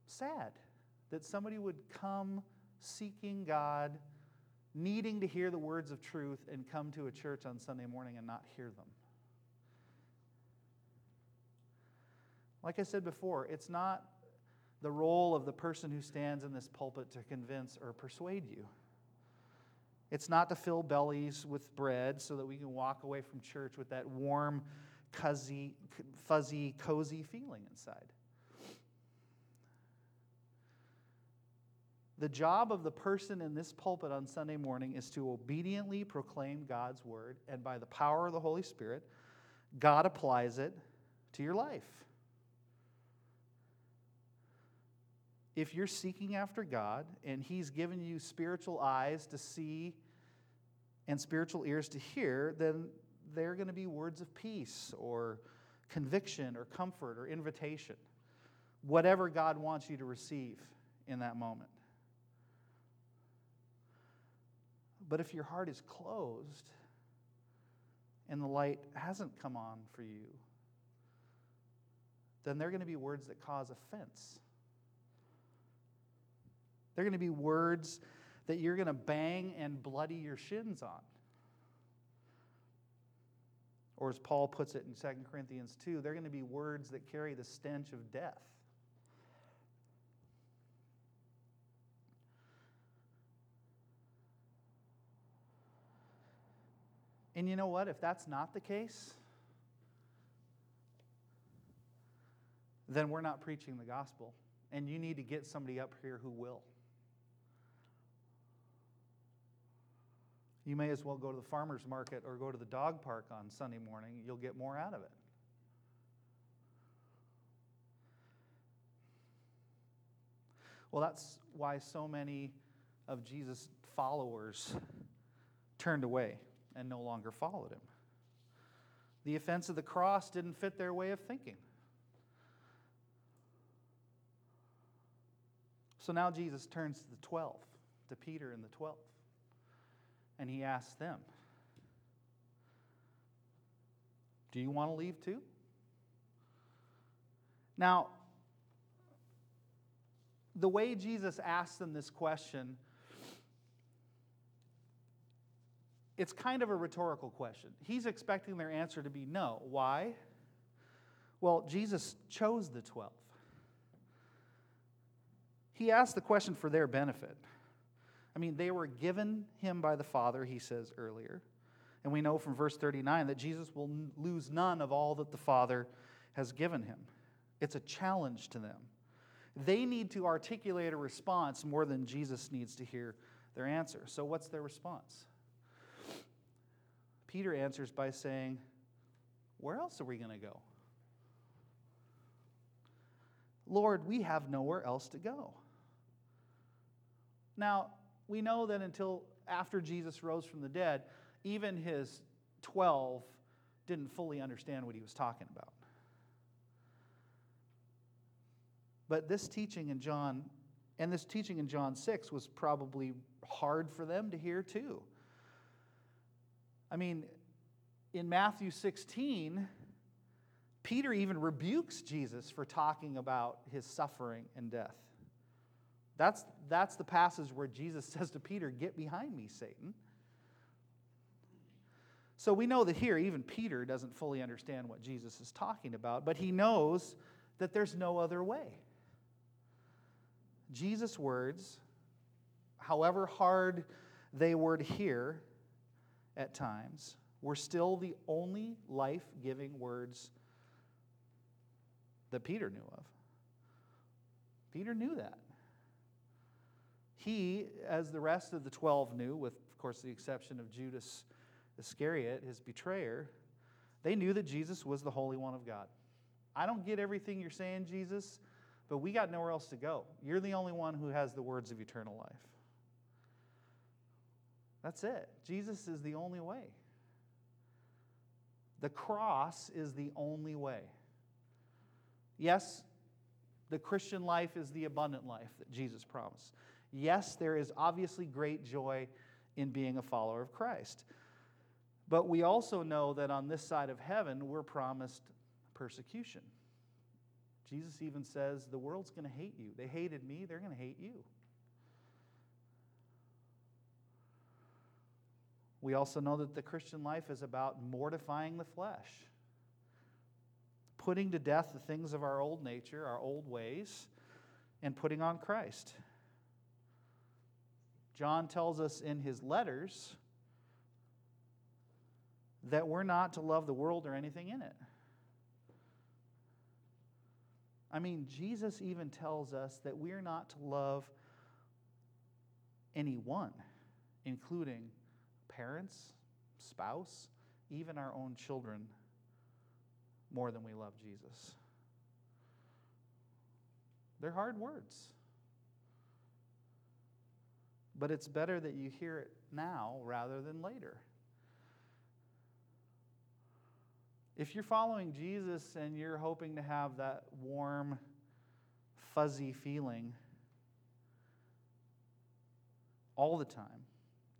sad 0.07 0.53
that 1.11 1.25
somebody 1.25 1.59
would 1.59 1.77
come 1.91 2.43
seeking 2.81 3.45
God, 3.45 3.99
needing 4.75 5.21
to 5.21 5.27
hear 5.27 5.51
the 5.51 5.59
words 5.59 5.91
of 5.91 6.01
truth, 6.01 6.41
and 6.53 6.69
come 6.69 6.93
to 6.93 7.07
a 7.07 7.13
church 7.13 7.47
on 7.47 7.59
Sunday 7.59 7.87
morning 7.87 8.17
and 8.17 8.27
not 8.27 8.43
hear 8.57 8.71
them. 8.77 8.87
Like 12.63 12.79
I 12.79 12.83
said 12.83 13.05
before, 13.05 13.47
it's 13.47 13.69
not 13.69 14.05
the 14.83 14.91
role 14.91 15.35
of 15.35 15.45
the 15.47 15.53
person 15.53 15.91
who 15.91 16.03
stands 16.03 16.45
in 16.45 16.53
this 16.53 16.69
pulpit 16.69 17.11
to 17.13 17.23
convince 17.23 17.79
or 17.81 17.93
persuade 17.93 18.49
you. 18.49 18.67
It's 20.11 20.29
not 20.29 20.49
to 20.51 20.57
fill 20.57 20.83
bellies 20.83 21.45
with 21.47 21.75
bread 21.75 22.21
so 22.21 22.37
that 22.37 22.47
we 22.47 22.57
can 22.57 22.73
walk 22.73 23.03
away 23.03 23.23
from 23.23 23.41
church 23.41 23.77
with 23.77 23.91
that 23.91 24.09
warm, 24.09 24.63
fuzzy, 25.13 25.75
fuzzy, 26.27 26.75
cozy 26.79 27.23
feeling 27.23 27.63
inside. 27.71 28.13
The 32.19 32.29
job 32.29 32.73
of 32.73 32.83
the 32.83 32.91
person 32.91 33.43
in 33.43 33.55
this 33.55 33.73
pulpit 33.73 34.11
on 34.11 34.27
Sunday 34.27 34.57
morning 34.57 34.95
is 34.95 35.11
to 35.11 35.31
obediently 35.31 36.03
proclaim 36.05 36.65
God's 36.67 37.05
word, 37.05 37.37
and 37.49 37.63
by 37.63 37.79
the 37.79 37.87
power 37.87 38.27
of 38.27 38.33
the 38.33 38.41
Holy 38.41 38.63
Spirit, 38.63 39.03
God 39.79 40.07
applies 40.07 40.59
it 40.59 40.73
to 41.35 41.43
your 41.43 41.55
life. 41.55 41.85
if 45.57 45.75
you're 45.75 45.87
seeking 45.87 46.37
after 46.37 46.63
God 46.63 47.07
and 47.25 47.43
He's 47.43 47.71
given 47.71 48.03
you 48.03 48.19
spiritual 48.19 48.79
eyes 48.79 49.27
to 49.29 49.39
see 49.39 49.95
and 51.09 51.19
spiritual 51.19 51.65
ears 51.65 51.89
to 51.89 51.99
hear, 51.99 52.55
then 52.59 52.85
they're 53.35 53.55
going 53.55 53.69
to 53.69 53.73
be 53.73 53.87
words 53.87 54.21
of 54.21 54.33
peace 54.35 54.95
or 54.99 55.41
conviction 55.89 56.57
or 56.57 56.67
comfort 56.67 57.19
or 57.19 57.27
invitation. 57.27 57.97
Whatever 58.83 59.31
God 59.31 59.57
wants 59.57 59.89
you 59.89 59.97
to 59.97 60.05
receive 60.05 60.59
in 61.09 61.21
that 61.21 61.37
moment. 61.37 61.71
But 65.09 65.21
if 65.21 65.33
your 65.35 65.45
heart 65.45 65.69
is 65.69 65.83
closed 65.87 66.71
and 68.29 68.41
the 68.41 68.47
light 68.47 68.81
hasn't 68.95 69.39
come 69.41 69.57
on 69.57 69.79
for 69.95 70.03
you, 70.03 70.27
then 72.45 72.59
they're 72.59 72.71
going 72.71 72.81
to 72.81 72.87
be 72.87 72.97
words 72.97 73.27
that 73.27 73.41
cause 73.41 73.71
offense 73.71 74.41
they're 76.97 77.05
going 77.05 77.13
to 77.13 77.19
be 77.19 77.31
words 77.31 78.01
that 78.47 78.59
you're 78.59 78.75
going 78.75 78.87
to 78.87 78.95
bang 78.95 79.55
and 79.59 79.81
bloody 79.83 80.15
your 80.15 80.39
shins 80.39 80.83
on. 80.83 81.03
Or 83.99 84.11
as 84.11 84.19
Paul 84.19 84.49
puts 84.49 84.75
it 84.75 84.85
in 84.87 84.95
2 84.95 85.09
Corinthians 85.31 85.77
2, 85.85 86.01
they're 86.01 86.15
going 86.15 86.25
to 86.25 86.31
be 86.31 86.43
words 86.43 86.91
that 86.91 87.11
carry 87.11 87.35
the 87.35 87.45
stench 87.45 87.93
of 87.93 88.11
death. 88.13 88.41
And 97.37 97.49
you 97.49 97.55
know 97.55 97.67
what? 97.67 97.87
If 97.87 98.01
that's 98.01 98.27
not 98.27 98.55
the 98.55 98.61
case, 98.61 99.13
then 102.89 103.11
we're 103.11 103.21
not 103.21 103.43
preaching 103.43 103.77
the 103.77 103.85
gospel 103.85 104.33
and 104.73 104.89
you 104.89 104.99
need 104.99 105.17
to 105.17 105.23
get 105.23 105.45
somebody 105.45 105.79
up 105.79 105.93
here 106.03 106.19
who 106.23 106.31
will. 106.31 106.63
You 110.65 110.77
may 110.77 110.91
as 110.91 111.05
well 111.05 111.17
go 111.17 111.31
to 111.31 111.37
the 111.37 111.47
farmer's 111.47 111.87
market 111.87 112.23
or 112.27 112.37
go 112.37 112.51
to 112.51 112.59
the 112.59 112.65
dog 112.65 113.05
park 113.05 113.27
on 113.31 113.51
Sunday 113.51 113.79
morning. 113.79 114.11
You'll 114.25 114.37
get 114.37 114.57
more 114.57 114.77
out 114.77 114.95
of 114.95 115.03
it. 115.03 115.11
Well, 120.91 121.03
that's 121.03 121.39
why 121.53 121.79
so 121.79 122.09
many 122.09 122.51
of 123.07 123.25
Jesus' 123.25 123.69
followers 123.95 124.75
turned 125.79 126.03
away 126.03 126.39
and 126.77 126.89
no 126.89 127.01
longer 127.01 127.33
followed 127.33 127.73
him. 127.73 127.81
The 129.25 129.37
offense 129.37 129.69
of 129.69 129.77
the 129.77 129.83
cross 129.83 130.31
didn't 130.31 130.61
fit 130.61 130.79
their 130.79 130.95
way 130.95 131.11
of 131.11 131.21
thinking. 131.21 131.57
So 135.99 136.13
now 136.13 136.31
Jesus 136.31 136.67
turns 136.67 136.99
to 136.99 137.11
the 137.11 137.17
12, 137.23 137.57
to 138.11 138.17
Peter 138.17 138.53
and 138.53 138.63
the 138.63 138.69
12, 138.69 138.95
and 140.39 140.49
he 140.49 140.63
asks 140.63 140.95
them, 140.95 141.19
Do 144.53 144.61
you 144.61 144.71
want 144.71 144.91
to 144.91 144.95
leave 144.95 145.21
too? 145.21 145.41
Now, 147.77 148.07
the 150.55 150.69
way 150.69 150.95
Jesus 150.95 151.39
asks 151.45 151.77
them 151.77 151.93
this 151.93 152.09
question, 152.09 152.77
it's 156.19 156.33
kind 156.33 156.63
of 156.63 156.71
a 156.71 156.77
rhetorical 156.77 157.31
question. 157.31 157.71
He's 157.83 158.07
expecting 158.07 158.57
their 158.57 158.71
answer 158.71 159.03
to 159.03 159.11
be 159.11 159.27
no. 159.27 159.63
Why? 159.71 160.15
Well, 161.41 161.65
Jesus 161.69 162.17
chose 162.29 162.71
the 162.71 162.83
12. 162.83 163.13
He 165.73 165.91
asked 165.91 166.15
the 166.15 166.23
question 166.23 166.55
for 166.55 166.71
their 166.71 166.87
benefit. 166.87 167.37
I 168.35 168.39
mean, 168.39 168.57
they 168.57 168.71
were 168.71 168.87
given 168.87 169.45
him 169.61 169.81
by 169.81 169.97
the 169.97 170.05
Father, 170.05 170.45
he 170.45 170.59
says 170.59 170.93
earlier. 170.97 171.43
And 172.03 172.13
we 172.13 172.23
know 172.23 172.39
from 172.39 172.55
verse 172.55 172.77
39 172.77 173.27
that 173.27 173.37
Jesus 173.37 173.69
will 173.75 173.91
lose 174.17 174.51
none 174.51 174.81
of 174.81 174.93
all 174.93 175.15
that 175.17 175.31
the 175.31 175.37
Father 175.37 175.87
has 176.33 176.53
given 176.53 176.83
him. 176.83 176.99
It's 177.61 177.75
a 177.75 177.81
challenge 177.81 178.49
to 178.51 178.59
them. 178.59 178.77
They 179.57 179.87
need 179.87 180.11
to 180.13 180.27
articulate 180.27 180.93
a 180.93 180.97
response 180.97 181.65
more 181.65 181.85
than 181.87 182.07
Jesus 182.07 182.53
needs 182.53 182.77
to 182.77 182.85
hear 182.85 183.15
their 183.55 183.67
answer. 183.67 184.03
So, 184.07 184.25
what's 184.25 184.49
their 184.49 184.63
response? 184.63 185.25
Peter 187.37 187.55
answers 187.55 187.91
by 187.91 188.11
saying, 188.11 188.57
Where 189.59 189.77
else 189.77 190.01
are 190.01 190.05
we 190.05 190.17
going 190.17 190.31
to 190.31 190.39
go? 190.39 190.59
Lord, 193.67 194.07
we 194.07 194.23
have 194.23 194.49
nowhere 194.49 194.83
else 194.87 195.11
to 195.11 195.19
go. 195.19 195.53
Now, 197.59 197.89
we 198.27 198.41
know 198.41 198.65
that 198.65 198.81
until 198.81 199.23
after 199.47 199.83
Jesus 199.83 200.23
rose 200.23 200.47
from 200.47 200.63
the 200.63 200.69
dead, 200.71 201.03
even 201.45 201.77
his 201.77 202.23
12 202.63 203.23
didn't 203.87 204.11
fully 204.17 204.41
understand 204.41 204.87
what 204.87 204.95
he 204.95 205.03
was 205.03 205.13
talking 205.13 205.47
about. 205.55 205.75
But 209.11 209.29
this 209.29 209.47
teaching 209.47 209.91
in 209.91 210.01
John, 210.01 210.43
and 210.99 211.13
this 211.13 211.27
teaching 211.27 211.59
in 211.59 211.69
John 211.69 211.97
6 211.97 212.33
was 212.33 212.47
probably 212.47 213.13
hard 213.47 213.91
for 213.91 214.07
them 214.07 214.31
to 214.31 214.39
hear 214.39 214.63
too. 214.63 215.03
I 216.91 216.97
mean, 216.97 217.25
in 218.13 218.29
Matthew 218.29 218.71
16, 218.71 219.67
Peter 220.83 221.13
even 221.13 221.41
rebukes 221.41 222.01
Jesus 222.03 222.51
for 222.51 222.65
talking 222.65 223.17
about 223.17 223.59
his 223.73 223.85
suffering 223.85 224.45
and 224.57 224.71
death. 224.71 224.95
That's, 226.17 226.45
that's 226.69 226.97
the 226.97 227.05
passage 227.05 227.49
where 227.55 227.67
Jesus 227.67 228.07
says 228.19 228.31
to 228.31 228.41
Peter, 228.41 228.71
Get 228.71 228.97
behind 228.97 229.37
me, 229.37 229.49
Satan. 229.49 229.95
So 232.39 232.53
we 232.53 232.67
know 232.67 232.85
that 232.85 232.97
here, 232.97 233.17
even 233.19 233.43
Peter 233.43 233.85
doesn't 233.85 234.15
fully 234.15 234.43
understand 234.43 234.89
what 234.89 235.03
Jesus 235.03 235.41
is 235.41 235.51
talking 235.53 235.95
about, 235.95 236.25
but 236.25 236.37
he 236.37 236.53
knows 236.53 237.17
that 237.59 237.73
there's 237.73 237.97
no 237.97 238.19
other 238.19 238.45
way. 238.45 238.79
Jesus' 240.73 241.19
words, 241.19 241.79
however 242.77 243.27
hard 243.27 243.85
they 244.35 244.55
were 244.55 244.77
to 244.77 244.85
hear 244.85 245.41
at 246.37 246.55
times, 246.55 247.17
were 247.43 247.57
still 247.57 247.97
the 247.97 248.15
only 248.29 248.77
life 248.89 249.25
giving 249.43 249.79
words 249.79 250.31
that 252.31 252.45
Peter 252.45 252.71
knew 252.71 252.89
of. 252.97 253.05
Peter 254.73 254.95
knew 254.95 255.15
that. 255.17 255.39
He, 257.17 257.67
as 257.89 258.11
the 258.11 258.21
rest 258.21 258.53
of 258.53 258.63
the 258.63 258.71
12 258.71 259.15
knew, 259.15 259.37
with, 259.37 259.55
of 259.55 259.79
course, 259.79 260.01
the 260.01 260.11
exception 260.11 260.61
of 260.61 260.71
Judas 260.71 261.25
Iscariot, 261.79 262.43
his 262.47 262.61
betrayer, 262.61 263.31
they 264.03 264.15
knew 264.15 264.33
that 264.33 264.45
Jesus 264.47 264.87
was 264.87 265.03
the 265.03 265.11
Holy 265.11 265.37
One 265.37 265.55
of 265.55 265.67
God. 265.67 265.87
I 266.55 266.67
don't 266.67 266.85
get 266.85 266.99
everything 266.99 267.41
you're 267.41 267.51
saying, 267.51 267.87
Jesus, 267.91 268.41
but 268.89 268.99
we 268.99 269.13
got 269.13 269.31
nowhere 269.31 269.51
else 269.51 269.67
to 269.67 269.77
go. 269.77 270.05
You're 270.23 270.41
the 270.41 270.55
only 270.55 270.73
one 270.73 270.95
who 270.95 271.09
has 271.09 271.33
the 271.33 271.43
words 271.43 271.71
of 271.71 271.81
eternal 271.81 272.17
life. 272.17 272.39
That's 274.87 275.03
it. 275.03 275.29
Jesus 275.45 275.89
is 275.89 276.01
the 276.01 276.15
only 276.15 276.39
way. 276.39 276.63
The 278.83 278.89
cross 278.89 279.69
is 279.75 279.95
the 279.95 280.13
only 280.15 280.55
way. 280.55 280.79
Yes, 282.39 282.85
the 283.69 283.81
Christian 283.81 284.23
life 284.23 284.57
is 284.57 284.71
the 284.71 284.85
abundant 284.85 285.27
life 285.27 285.51
that 285.59 285.73
Jesus 285.73 286.05
promised. 286.05 286.55
Yes, 286.93 287.35
there 287.35 287.57
is 287.57 287.73
obviously 287.77 288.27
great 288.27 288.65
joy 288.65 289.09
in 289.57 289.71
being 289.71 289.99
a 289.99 290.03
follower 290.03 290.41
of 290.41 290.53
Christ. 290.53 291.05
But 292.09 292.29
we 292.29 292.45
also 292.45 292.85
know 292.85 293.13
that 293.15 293.29
on 293.29 293.49
this 293.49 293.67
side 293.67 293.91
of 293.91 293.99
heaven, 293.99 294.47
we're 294.47 294.63
promised 294.63 295.25
persecution. 295.75 296.43
Jesus 297.69 298.01
even 298.03 298.23
says, 298.23 298.69
The 298.71 298.79
world's 298.79 299.11
going 299.11 299.29
to 299.29 299.37
hate 299.37 299.55
you. 299.59 299.71
They 299.77 299.89
hated 299.89 300.23
me, 300.23 300.47
they're 300.49 300.61
going 300.61 300.77
to 300.77 300.81
hate 300.81 301.01
you. 301.01 301.25
We 305.87 305.95
also 305.95 306.19
know 306.19 306.37
that 306.39 306.57
the 306.57 306.63
Christian 306.63 307.05
life 307.05 307.31
is 307.31 307.45
about 307.45 307.81
mortifying 307.81 308.57
the 308.57 308.65
flesh, 308.65 309.07
putting 310.99 311.31
to 311.31 311.39
death 311.39 311.71
the 311.73 311.79
things 311.79 312.13
of 312.13 312.25
our 312.25 312.41
old 312.41 312.65
nature, 312.65 313.07
our 313.07 313.21
old 313.21 313.49
ways, 313.49 314.09
and 314.83 314.97
putting 314.97 315.23
on 315.23 315.39
Christ. 315.39 315.95
John 318.19 318.49
tells 318.49 318.81
us 318.81 319.01
in 319.01 319.21
his 319.21 319.45
letters 319.45 320.17
that 322.65 322.89
we're 322.89 323.05
not 323.05 323.35
to 323.35 323.41
love 323.41 323.67
the 323.67 323.73
world 323.73 324.07
or 324.07 324.15
anything 324.17 324.49
in 324.49 324.63
it. 324.63 324.77
I 327.93 328.01
mean, 328.01 328.27
Jesus 328.37 328.83
even 328.83 329.09
tells 329.09 329.55
us 329.55 329.79
that 329.85 329.97
we're 329.97 330.21
not 330.21 330.51
to 330.51 330.57
love 330.65 331.05
anyone, 332.97 333.55
including 334.25 334.91
parents, 335.49 335.97
spouse, 336.59 337.29
even 337.71 337.99
our 337.99 338.13
own 338.15 338.35
children, 338.37 338.87
more 340.33 340.51
than 340.51 340.63
we 340.65 340.73
love 340.73 340.93
Jesus. 341.03 341.55
They're 344.21 344.31
hard 344.31 344.59
words. 344.59 344.95
But 347.99 348.11
it's 348.11 348.29
better 348.29 348.61
that 348.61 348.75
you 348.75 348.91
hear 349.01 349.19
it 349.19 349.31
now 349.53 349.97
rather 350.05 350.41
than 350.43 350.63
later. 350.63 350.99
If 354.37 354.55
you're 354.55 354.65
following 354.65 355.15
Jesus 355.15 355.77
and 355.77 355.97
you're 355.97 356.19
hoping 356.19 356.57
to 356.57 356.63
have 356.63 356.99
that 356.99 357.23
warm, 357.43 357.99
fuzzy 359.15 359.53
feeling 359.53 360.13
all 363.17 363.39
the 363.39 363.47
time, 363.47 363.86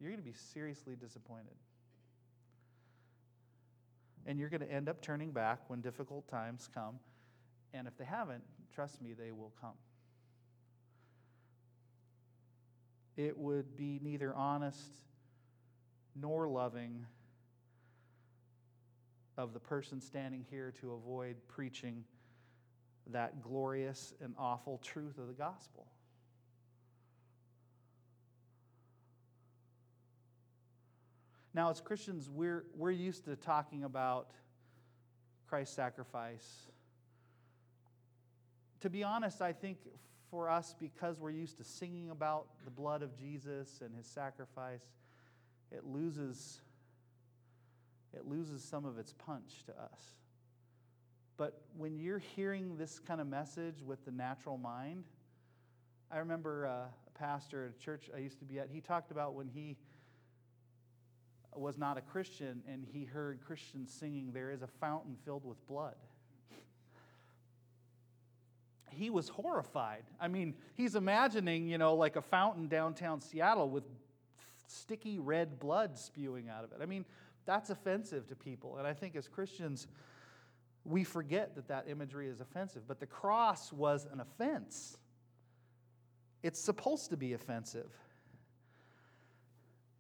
you're 0.01 0.11
going 0.11 0.23
to 0.23 0.29
be 0.29 0.37
seriously 0.53 0.95
disappointed. 0.95 1.55
And 4.27 4.39
you're 4.39 4.49
going 4.49 4.61
to 4.61 4.71
end 4.71 4.89
up 4.89 5.01
turning 5.01 5.31
back 5.31 5.61
when 5.69 5.81
difficult 5.81 6.29
times 6.29 6.69
come. 6.75 6.99
And 7.73 7.87
if 7.87 7.97
they 7.97 8.05
haven't, 8.05 8.43
trust 8.75 9.01
me, 9.01 9.13
they 9.13 9.31
will 9.31 9.53
come. 9.61 9.75
It 13.17 13.39
would 13.39 13.77
be 13.77 13.99
neither 14.03 14.35
honest 14.35 14.93
nor 16.15 16.49
loving 16.49 17.07
of 19.39 19.53
the 19.53 19.61
person 19.61 20.01
standing 20.01 20.45
here 20.51 20.73
to 20.81 20.93
avoid 20.93 21.37
preaching 21.49 22.05
that 23.09 23.43
glorious 23.43 24.13
and 24.21 24.35
awful 24.39 24.79
truth 24.79 25.19
of 25.19 25.29
the 25.29 25.35
gospel. 25.35 25.87
Now, 31.57 31.71
as 31.71 31.81
Christians, 31.81 32.29
we're, 32.29 32.67
we're 32.77 32.91
used 32.91 33.25
to 33.25 33.35
talking 33.35 33.85
about 33.85 34.33
Christ's 35.49 35.75
sacrifice. 35.75 36.47
To 38.81 38.91
be 38.91 39.03
honest, 39.03 39.41
I 39.41 39.55
think 39.55 39.79
for 40.31 40.51
us 40.51 40.75
because 40.79 41.19
we're 41.19 41.31
used 41.31 41.57
to 41.57 41.65
singing 41.65 42.11
about 42.11 42.49
the 42.67 42.71
blood 42.71 43.01
of 43.01 43.19
Jesus 43.19 43.81
and 43.83 43.95
his 43.97 44.07
sacrifice, 44.07 44.85
it 45.73 45.87
loses 45.87 46.61
it 48.13 48.27
loses 48.27 48.63
some 48.63 48.85
of 48.85 48.99
its 48.99 49.15
punch 49.15 49.65
to 49.65 49.73
us. 49.73 50.01
But 51.39 51.63
when 51.77 51.99
you're 51.99 52.19
hearing 52.19 52.77
this 52.77 52.99
kind 52.99 53.21
of 53.21 53.27
message 53.27 53.83
with 53.83 54.05
the 54.05 54.11
natural 54.11 54.59
mind, 54.59 55.05
I 56.11 56.19
remember 56.19 56.67
uh, 56.67 56.71
a 56.71 57.19
pastor 57.19 57.65
at 57.65 57.71
a 57.81 57.85
church 57.85 58.11
I 58.15 58.19
used 58.19 58.39
to 58.41 58.45
be 58.45 58.59
at, 58.59 58.69
he 58.71 58.81
talked 58.83 59.11
about 59.11 59.35
when 59.35 59.49
he 59.49 59.77
was 61.59 61.79
not 61.79 61.99
a 61.99 62.01
Christian 62.01 62.63
and 62.69 62.85
he 62.93 63.05
heard 63.05 63.41
Christians 63.41 63.93
singing, 63.93 64.31
There 64.33 64.51
is 64.51 64.63
a 64.63 64.67
fountain 64.67 65.17
filled 65.25 65.45
with 65.45 65.65
blood. 65.67 65.97
He 68.91 69.11
was 69.11 69.29
horrified. 69.29 70.05
I 70.19 70.29
mean, 70.29 70.55
he's 70.75 70.95
imagining, 70.95 71.69
you 71.69 71.77
know, 71.77 71.95
like 71.95 72.17
a 72.17 72.23
fountain 72.23 72.67
downtown 72.67 73.21
Seattle 73.21 73.69
with 73.69 73.85
sticky 74.69 75.19
red 75.19 75.59
blood 75.61 75.99
spewing 75.99 76.49
out 76.49 76.65
of 76.65 76.73
it. 76.73 76.79
I 76.83 76.87
mean, 76.87 77.05
that's 77.45 77.71
offensive 77.71 78.27
to 78.29 78.35
people. 78.35 78.79
And 78.79 78.87
I 78.87 78.95
think 78.95 79.15
as 79.15 79.29
Christians, 79.29 79.87
we 80.85 81.05
forget 81.05 81.55
that 81.57 81.69
that 81.69 81.87
imagery 81.89 82.29
is 82.29 82.41
offensive. 82.41 82.83
But 82.87 83.01
the 83.01 83.07
cross 83.07 83.73
was 83.73 84.07
an 84.13 84.21
offense, 84.21 84.97
it's 86.43 86.61
supposed 86.61 87.11
to 87.11 87.17
be 87.17 87.33
offensive. 87.33 87.91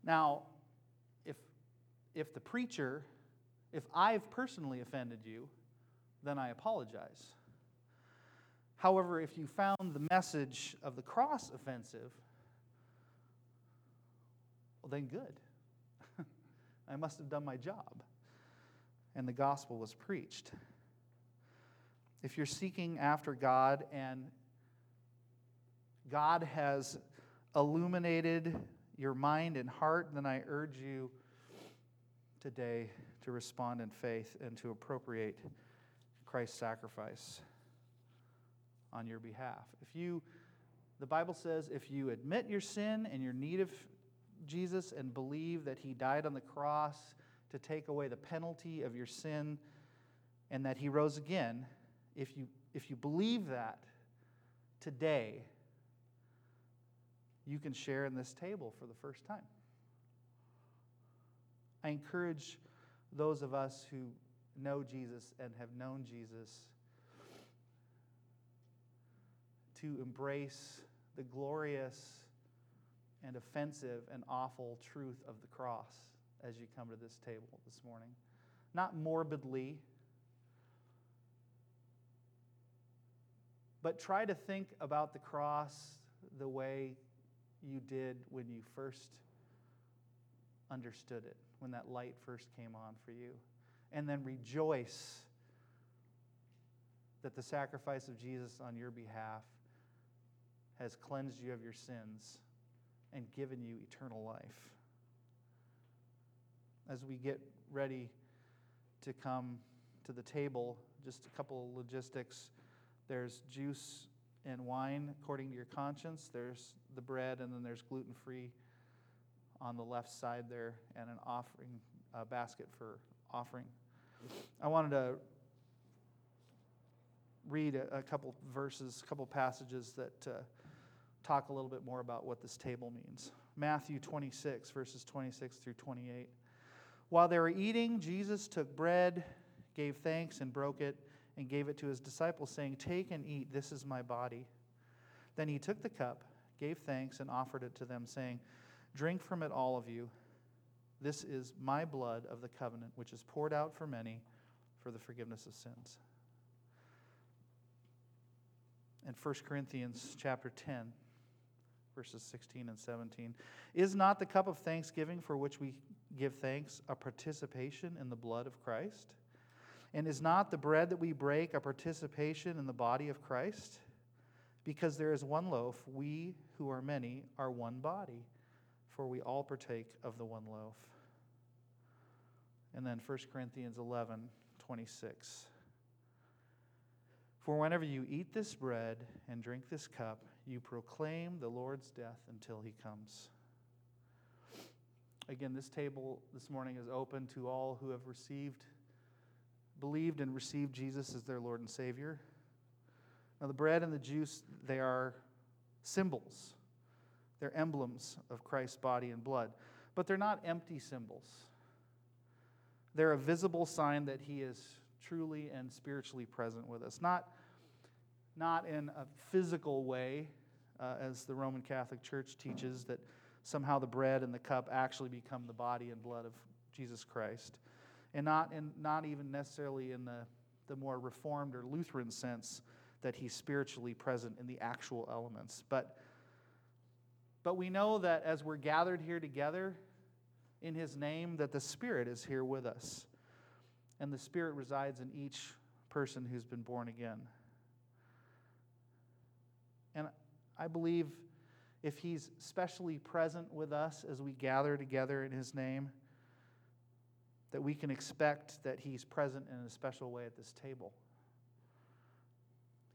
Now, 0.05 0.45
if 2.17 2.33
the 2.33 2.41
preacher, 2.41 3.05
if 3.73 3.85
I've 3.95 4.29
personally 4.31 4.81
offended 4.81 5.21
you, 5.25 5.49
then 6.25 6.39
I 6.39 6.49
apologize. 6.49 7.23
However, 8.77 9.21
if 9.21 9.37
you 9.37 9.47
found 9.47 9.77
the 9.93 10.07
message 10.11 10.77
of 10.83 10.97
the 10.97 11.03
cross 11.03 11.53
offensive, 11.55 12.11
well, 14.83 14.91
then 14.91 15.07
good. 15.07 15.41
I 16.91 16.97
must 16.97 17.19
have 17.19 17.29
done 17.29 17.45
my 17.45 17.57
job. 17.57 18.03
And 19.15 19.29
the 19.29 19.33
gospel 19.33 19.79
was 19.79 19.95
preached. 19.95 20.51
If 22.23 22.37
you're 22.37 22.47
seeking 22.47 22.99
after 22.99 23.35
God 23.35 23.85
and 23.93 24.25
God 26.11 26.49
has 26.55 26.99
illuminated 27.55 28.57
your 28.97 29.15
mind 29.15 29.57
and 29.57 29.69
heart, 29.69 30.11
then 30.15 30.25
I 30.25 30.43
urge 30.47 30.77
you 30.79 31.11
today 32.47 32.89
to 33.25 33.33
respond 33.33 33.81
in 33.81 33.91
faith 33.91 34.37
and 34.41 34.57
to 34.57 34.71
appropriate 34.71 35.37
Christ's 36.27 36.57
sacrifice 36.57 37.41
on 38.93 39.05
your 39.09 39.19
behalf. 39.19 39.67
If 39.83 39.89
you 39.97 40.23
the 41.01 41.07
Bible 41.07 41.35
says 41.35 41.69
if 41.75 41.91
you 41.91 42.11
admit 42.11 42.49
your 42.49 42.61
sin 42.61 43.09
and 43.13 43.21
your 43.21 43.33
need 43.33 43.59
of 43.59 43.73
Jesus 44.47 44.93
and 44.97 45.13
believe 45.13 45.65
that 45.65 45.77
he 45.77 45.93
died 45.93 46.25
on 46.25 46.35
the 46.35 46.41
cross 46.41 46.97
to 47.51 47.59
take 47.59 47.89
away 47.89 48.07
the 48.07 48.17
penalty 48.17 48.83
of 48.83 48.95
your 48.95 49.07
sin 49.07 49.59
and 50.53 50.65
that 50.67 50.77
he 50.77 50.89
rose 50.89 51.19
again, 51.19 51.67
if 52.15 52.37
you, 52.37 52.47
if 52.75 52.91
you 52.91 52.95
believe 52.95 53.49
that 53.49 53.81
today, 54.79 55.43
you 57.45 57.59
can 57.59 57.73
share 57.73 58.07
in 58.07 58.15
this 58.15 58.33
table 58.41 58.73
for 58.79 58.87
the 58.87 58.95
first 58.95 59.25
time. 59.27 59.43
I 61.87 61.91
encourage 61.91 62.59
those 63.13 63.43
of 63.43 63.55
us 63.55 63.87
who 63.93 64.09
know 64.61 64.83
Jesus 64.83 65.23
and 65.39 65.53
have 65.61 65.69
known 65.79 66.05
Jesus 66.05 66.51
to 69.81 69.97
embrace 70.03 70.81
the 71.17 71.23
glorious 71.23 71.97
and 73.25 73.37
offensive 73.37 74.03
and 74.13 74.25
awful 74.29 74.81
truth 74.93 75.23
of 75.29 75.37
the 75.41 75.47
cross 75.47 75.87
as 76.43 76.59
you 76.59 76.67
come 76.77 76.89
to 76.89 76.97
this 77.01 77.19
table 77.25 77.61
this 77.65 77.81
morning. 77.87 78.09
Not 78.75 78.97
morbidly, 78.97 79.79
but 83.85 84.01
try 84.01 84.25
to 84.25 84.35
think 84.35 84.67
about 84.81 85.13
the 85.13 85.21
cross 85.21 85.73
the 86.41 86.49
way 86.49 86.97
you 87.63 87.79
did 87.79 88.17
when 88.31 88.49
you 88.49 88.63
first 88.75 89.11
understood 90.69 91.23
it, 91.25 91.37
when 91.61 91.71
that 91.73 91.91
light 91.91 92.15
first 92.25 92.49
came 92.57 92.75
on 92.75 92.95
for 93.05 93.13
you. 93.13 93.31
And 93.93 94.09
then 94.09 94.23
rejoice 94.25 95.21
that 97.23 97.35
the 97.35 97.43
sacrifice 97.43 98.09
of 98.09 98.19
Jesus 98.19 98.59
on 98.65 98.77
your 98.77 98.91
behalf 98.91 99.43
has 100.79 100.97
cleansed 100.97 101.41
you 101.43 101.53
of 101.53 101.63
your 101.63 101.73
sins 101.73 102.39
and 103.13 103.25
given 103.35 103.63
you 103.63 103.77
eternal 103.83 104.23
life. 104.23 104.71
As 106.89 107.05
we 107.05 107.17
get 107.17 107.41
ready 107.73 108.11
to 109.03 109.13
come 109.13 109.59
to 110.05 110.13
the 110.13 110.23
table, 110.23 110.77
just 111.05 111.27
a 111.27 111.37
couple 111.37 111.69
of 111.71 111.77
logistics. 111.77 112.51
There's 113.09 113.43
juice 113.51 114.07
and 114.45 114.65
wine 114.67 115.15
according 115.21 115.51
to 115.51 115.57
your 115.57 115.67
conscience, 115.67 116.31
there's 116.33 116.75
the 116.95 117.01
bread, 117.01 117.41
and 117.41 117.53
then 117.53 117.63
there's 117.63 117.83
gluten 117.83 118.15
free 118.25 118.51
on 119.61 119.77
the 119.77 119.83
left 119.83 120.11
side 120.11 120.45
there, 120.49 120.75
and 120.97 121.09
an 121.11 121.19
offering 121.27 121.81
basket 122.31 122.69
for 122.79 122.99
offering. 123.31 123.65
I 124.63 124.69
wanted 124.69 124.91
to 124.91 125.15
read 127.49 127.75
a, 127.75 127.99
a 127.99 128.03
couple 128.03 128.35
verses, 128.53 129.03
a 129.05 129.09
couple 129.09 129.27
passages 129.27 129.93
that. 129.97 130.27
Uh, 130.27 130.43
talk 131.27 131.49
a 131.49 131.53
little 131.53 131.69
bit 131.69 131.85
more 131.85 132.01
about 132.01 132.25
what 132.25 132.41
this 132.41 132.57
table 132.57 132.93
means. 132.93 133.33
Matthew 133.57 133.99
26, 133.99 134.71
verses 134.71 135.05
26 135.05 135.57
through 135.57 135.75
28. 135.75 136.29
While 137.09 137.29
they 137.29 137.39
were 137.39 137.49
eating, 137.49 137.99
Jesus 137.99 138.47
took 138.47 138.75
bread, 138.77 139.25
gave 139.75 139.97
thanks, 139.97 140.41
and 140.41 140.53
broke 140.53 140.81
it, 140.81 140.97
and 141.37 141.49
gave 141.49 141.69
it 141.69 141.77
to 141.79 141.87
his 141.87 142.01
disciples, 142.01 142.51
saying, 142.51 142.77
Take 142.77 143.11
and 143.11 143.27
eat, 143.27 143.53
this 143.53 143.73
is 143.73 143.85
my 143.85 144.03
body. 144.03 144.47
Then 145.35 145.49
he 145.49 145.59
took 145.59 145.83
the 145.83 145.89
cup, 145.89 146.23
gave 146.61 146.79
thanks, 146.79 147.21
and 147.21 147.29
offered 147.29 147.63
it 147.63 147.75
to 147.77 147.85
them, 147.85 148.07
saying, 148.07 148.41
Drink 148.97 149.23
from 149.23 149.43
it, 149.43 149.53
all 149.53 149.77
of 149.77 149.89
you. 149.89 150.09
This 151.01 151.23
is 151.23 151.53
my 151.63 151.85
blood 151.85 152.25
of 152.31 152.41
the 152.41 152.49
covenant, 152.49 152.93
which 152.97 153.13
is 153.13 153.23
poured 153.29 153.53
out 153.53 153.75
for 153.75 153.87
many 153.87 154.23
for 154.83 154.91
the 154.91 154.99
forgiveness 154.99 155.47
of 155.47 155.55
sins. 155.55 155.99
In 159.07 159.15
1 159.23 159.35
Corinthians 159.47 160.17
chapter 160.19 160.51
10, 160.51 160.93
verses 161.97 162.23
16 162.23 162.69
and 162.69 162.79
17. 162.79 163.35
Is 163.75 163.95
not 163.95 164.19
the 164.19 164.27
cup 164.27 164.49
of 164.49 164.59
thanksgiving 164.59 165.21
for 165.21 165.37
which 165.37 165.61
we 165.61 165.75
give 166.19 166.35
thanks 166.37 166.83
a 166.89 166.95
participation 166.95 167.97
in 168.01 168.11
the 168.11 168.17
blood 168.17 168.47
of 168.47 168.63
Christ? 168.63 169.15
And 169.95 170.07
is 170.07 170.21
not 170.21 170.51
the 170.51 170.59
bread 170.59 170.91
that 170.91 170.99
we 170.99 171.13
break 171.13 171.55
a 171.55 171.61
participation 171.61 172.59
in 172.59 172.67
the 172.67 172.73
body 172.73 173.09
of 173.09 173.23
Christ? 173.23 173.79
Because 174.65 174.99
there 174.99 175.13
is 175.13 175.25
one 175.25 175.49
loaf, 175.49 175.77
we 175.87 176.35
who 176.59 176.71
are 176.71 176.83
many 176.83 177.25
are 177.39 177.51
one 177.51 177.79
body, 177.81 178.27
for 178.97 179.07
we 179.07 179.21
all 179.21 179.45
partake 179.45 179.87
of 180.03 180.17
the 180.19 180.25
one 180.25 180.45
loaf. 180.51 180.75
And 182.75 182.87
then 182.87 183.01
1 183.07 183.19
Corinthians 183.33 183.79
11, 183.79 184.29
26. 184.67 185.47
For 187.41 187.59
whenever 187.59 187.85
you 187.85 188.07
eat 188.11 188.35
this 188.35 188.55
bread 188.55 188.97
and 189.31 189.43
drink 189.43 189.65
this 189.71 189.87
cup, 189.87 190.19
you 190.47 190.59
proclaim 190.61 191.39
the 191.41 191.49
Lord's 191.49 191.91
death 191.93 192.19
until 192.29 192.61
he 192.61 192.75
comes. 192.83 193.29
Again, 195.29 195.55
this 195.55 195.69
table 195.69 196.21
this 196.35 196.51
morning 196.51 196.77
is 196.77 196.89
open 196.93 197.27
to 197.35 197.49
all 197.49 197.79
who 197.81 197.91
have 197.91 198.07
received, 198.07 198.63
believed, 199.81 200.21
and 200.21 200.35
received 200.35 200.75
Jesus 200.75 201.15
as 201.15 201.23
their 201.25 201.41
Lord 201.41 201.61
and 201.61 201.71
Savior. 201.71 202.21
Now, 203.41 203.47
the 203.47 203.55
bread 203.55 203.83
and 203.83 203.93
the 203.93 203.99
juice, 203.99 204.43
they 204.67 204.79
are 204.79 205.15
symbols, 205.83 206.56
they're 207.41 207.57
emblems 207.57 208.17
of 208.31 208.45
Christ's 208.45 208.77
body 208.77 209.11
and 209.11 209.23
blood, 209.23 209.51
but 209.95 210.07
they're 210.07 210.17
not 210.17 210.41
empty 210.45 210.79
symbols. 210.79 211.27
They're 212.95 213.13
a 213.13 213.19
visible 213.19 213.67
sign 213.67 214.07
that 214.07 214.21
He 214.21 214.43
is 214.43 214.61
truly 215.03 215.51
and 215.55 215.71
spiritually 215.71 216.27
present 216.27 216.67
with 216.69 216.83
us. 216.83 217.01
Not 217.03 217.29
not 218.37 218.67
in 218.67 218.91
a 218.91 219.07
physical 219.31 219.85
way, 219.85 220.29
uh, 220.79 220.95
as 221.01 221.25
the 221.25 221.35
Roman 221.35 221.63
Catholic 221.63 222.03
Church 222.03 222.37
teaches, 222.37 222.85
that 222.85 223.01
somehow 223.43 223.79
the 223.79 223.87
bread 223.87 224.23
and 224.23 224.35
the 224.35 224.39
cup 224.39 224.69
actually 224.71 225.09
become 225.09 225.45
the 225.47 225.53
body 225.53 225.91
and 225.91 226.03
blood 226.03 226.27
of 226.27 226.33
Jesus 226.77 227.05
Christ. 227.05 227.57
And 228.15 228.25
not, 228.25 228.53
in, 228.55 228.71
not 228.81 229.05
even 229.07 229.31
necessarily 229.31 229.93
in 229.93 230.05
the, 230.05 230.27
the 230.69 230.77
more 230.77 230.99
Reformed 230.99 231.55
or 231.55 231.63
Lutheran 231.65 232.11
sense 232.11 232.61
that 233.03 233.15
he's 233.15 233.33
spiritually 233.33 233.95
present 233.95 234.37
in 234.41 234.47
the 234.47 234.59
actual 234.61 235.09
elements. 235.11 235.63
But, 235.69 235.97
but 237.47 237.57
we 237.57 237.71
know 237.71 237.99
that 237.99 238.25
as 238.27 238.43
we're 238.43 238.57
gathered 238.57 239.01
here 239.01 239.21
together 239.21 239.77
in 240.63 240.75
his 240.75 240.97
name, 240.97 241.37
that 241.37 241.53
the 241.53 241.61
Spirit 241.61 242.09
is 242.09 242.25
here 242.25 242.43
with 242.43 242.67
us. 242.67 243.07
And 244.01 244.13
the 244.13 244.19
Spirit 244.19 244.55
resides 244.55 244.99
in 244.99 245.13
each 245.15 245.55
person 245.89 246.27
who's 246.29 246.43
been 246.43 246.63
born 246.63 246.89
again. 246.89 247.21
And 249.95 250.09
I 250.59 250.67
believe 250.67 251.07
if 251.85 251.99
He's 251.99 252.31
specially 252.39 252.99
present 252.99 253.53
with 253.53 253.73
us 253.73 254.05
as 254.11 254.21
we 254.21 254.33
gather 254.33 254.77
together 254.77 255.23
in 255.23 255.31
His 255.31 255.55
name, 255.55 255.91
that 257.53 257.63
we 257.63 257.77
can 257.77 257.93
expect 257.93 258.61
that 258.65 258.81
He's 258.81 259.05
present 259.05 259.45
in 259.53 259.65
a 259.65 259.71
special 259.71 260.11
way 260.11 260.25
at 260.27 260.37
this 260.37 260.53
table. 260.65 260.93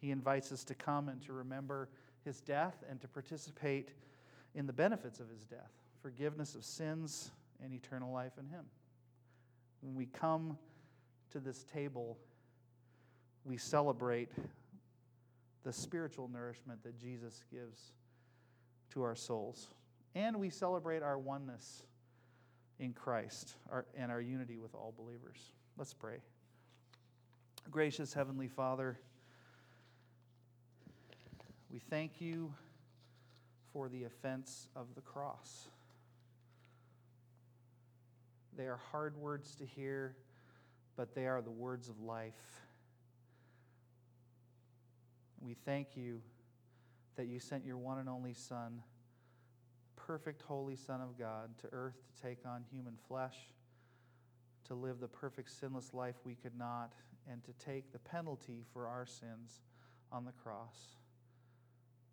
He 0.01 0.11
invites 0.11 0.51
us 0.51 0.65
to 0.65 0.75
come 0.75 1.07
and 1.07 1.21
to 1.21 1.31
remember 1.31 1.87
His 2.25 2.41
death 2.41 2.83
and 2.89 2.99
to 2.99 3.07
participate 3.07 3.93
in 4.55 4.67
the 4.67 4.73
benefits 4.73 5.19
of 5.19 5.29
His 5.29 5.45
death 5.45 5.71
forgiveness 6.01 6.55
of 6.55 6.65
sins 6.65 7.31
and 7.63 7.73
eternal 7.73 8.11
life 8.11 8.33
in 8.39 8.45
Him. 8.47 8.65
When 9.81 9.95
we 9.95 10.07
come 10.07 10.57
to 11.31 11.39
this 11.39 11.63
table, 11.63 12.17
we 13.45 13.57
celebrate 13.57 14.29
the 15.63 15.71
spiritual 15.71 16.27
nourishment 16.27 16.83
that 16.83 16.99
Jesus 16.99 17.43
gives 17.51 17.91
to 18.93 19.03
our 19.03 19.15
souls. 19.15 19.67
And 20.15 20.37
we 20.37 20.49
celebrate 20.49 21.03
our 21.03 21.17
oneness 21.17 21.83
in 22.79 22.93
Christ 22.93 23.53
our, 23.71 23.85
and 23.95 24.11
our 24.11 24.21
unity 24.21 24.57
with 24.57 24.73
all 24.73 24.93
believers. 24.97 25.37
Let's 25.77 25.93
pray. 25.93 26.17
Gracious 27.69 28.13
Heavenly 28.13 28.47
Father, 28.47 28.99
we 31.71 31.79
thank 31.79 32.19
you 32.19 32.51
for 33.73 33.89
the 33.89 34.03
offense 34.03 34.67
of 34.75 34.87
the 34.95 35.01
cross. 35.01 35.67
They 38.57 38.65
are 38.65 38.79
hard 38.91 39.15
words 39.17 39.55
to 39.55 39.65
hear, 39.65 40.15
but 40.95 41.15
they 41.15 41.25
are 41.25 41.41
the 41.41 41.51
words 41.51 41.89
of 41.89 41.99
life. 42.01 42.33
We 45.39 45.55
thank 45.65 45.95
you 45.95 46.21
that 47.15 47.27
you 47.27 47.39
sent 47.39 47.65
your 47.65 47.77
one 47.77 47.97
and 47.97 48.09
only 48.09 48.33
Son, 48.33 48.81
perfect, 49.95 50.41
holy 50.43 50.75
Son 50.75 51.01
of 51.01 51.17
God, 51.17 51.49
to 51.59 51.67
earth 51.71 51.95
to 51.95 52.21
take 52.21 52.39
on 52.45 52.63
human 52.71 52.93
flesh, 53.07 53.35
to 54.67 54.75
live 54.75 54.99
the 54.99 55.07
perfect, 55.07 55.49
sinless 55.49 55.93
life 55.93 56.15
we 56.23 56.35
could 56.35 56.57
not, 56.57 56.91
and 57.31 57.43
to 57.43 57.53
take 57.53 57.91
the 57.91 57.99
penalty 57.99 58.63
for 58.73 58.87
our 58.87 59.05
sins 59.05 59.61
on 60.11 60.25
the 60.25 60.31
cross, 60.43 60.77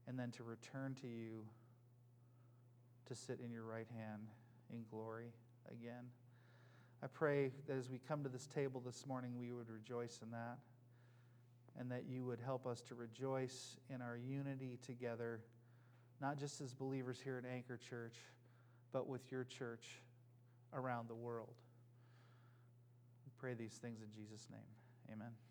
and 0.08 0.18
then 0.18 0.30
to 0.32 0.42
return 0.42 0.96
to 1.02 1.06
you 1.06 1.44
to 3.06 3.14
sit 3.14 3.40
in 3.44 3.52
your 3.52 3.64
right 3.64 3.86
hand 3.94 4.22
in 4.72 4.84
glory 4.90 5.32
again. 5.70 6.04
I 7.02 7.06
pray 7.06 7.52
that 7.66 7.76
as 7.76 7.88
we 7.90 8.00
come 8.08 8.22
to 8.24 8.28
this 8.28 8.46
table 8.46 8.82
this 8.84 9.06
morning, 9.06 9.38
we 9.38 9.52
would 9.52 9.68
rejoice 9.68 10.18
in 10.22 10.30
that 10.30 10.58
and 11.78 11.92
that 11.92 12.04
you 12.08 12.24
would 12.24 12.40
help 12.44 12.66
us 12.66 12.80
to 12.82 12.94
rejoice 12.94 13.76
in 13.88 14.02
our 14.02 14.16
unity 14.16 14.78
together, 14.84 15.40
not 16.20 16.38
just 16.38 16.60
as 16.60 16.74
believers 16.74 17.20
here 17.22 17.40
at 17.42 17.48
Anchor 17.48 17.78
Church, 17.88 18.16
but 18.92 19.06
with 19.06 19.30
your 19.30 19.44
church 19.44 20.00
around 20.74 21.08
the 21.08 21.14
world. 21.14 21.54
We 23.24 23.30
pray 23.38 23.54
these 23.54 23.74
things 23.74 24.00
in 24.00 24.10
Jesus' 24.10 24.48
name. 24.50 24.60
Amen. 25.12 25.47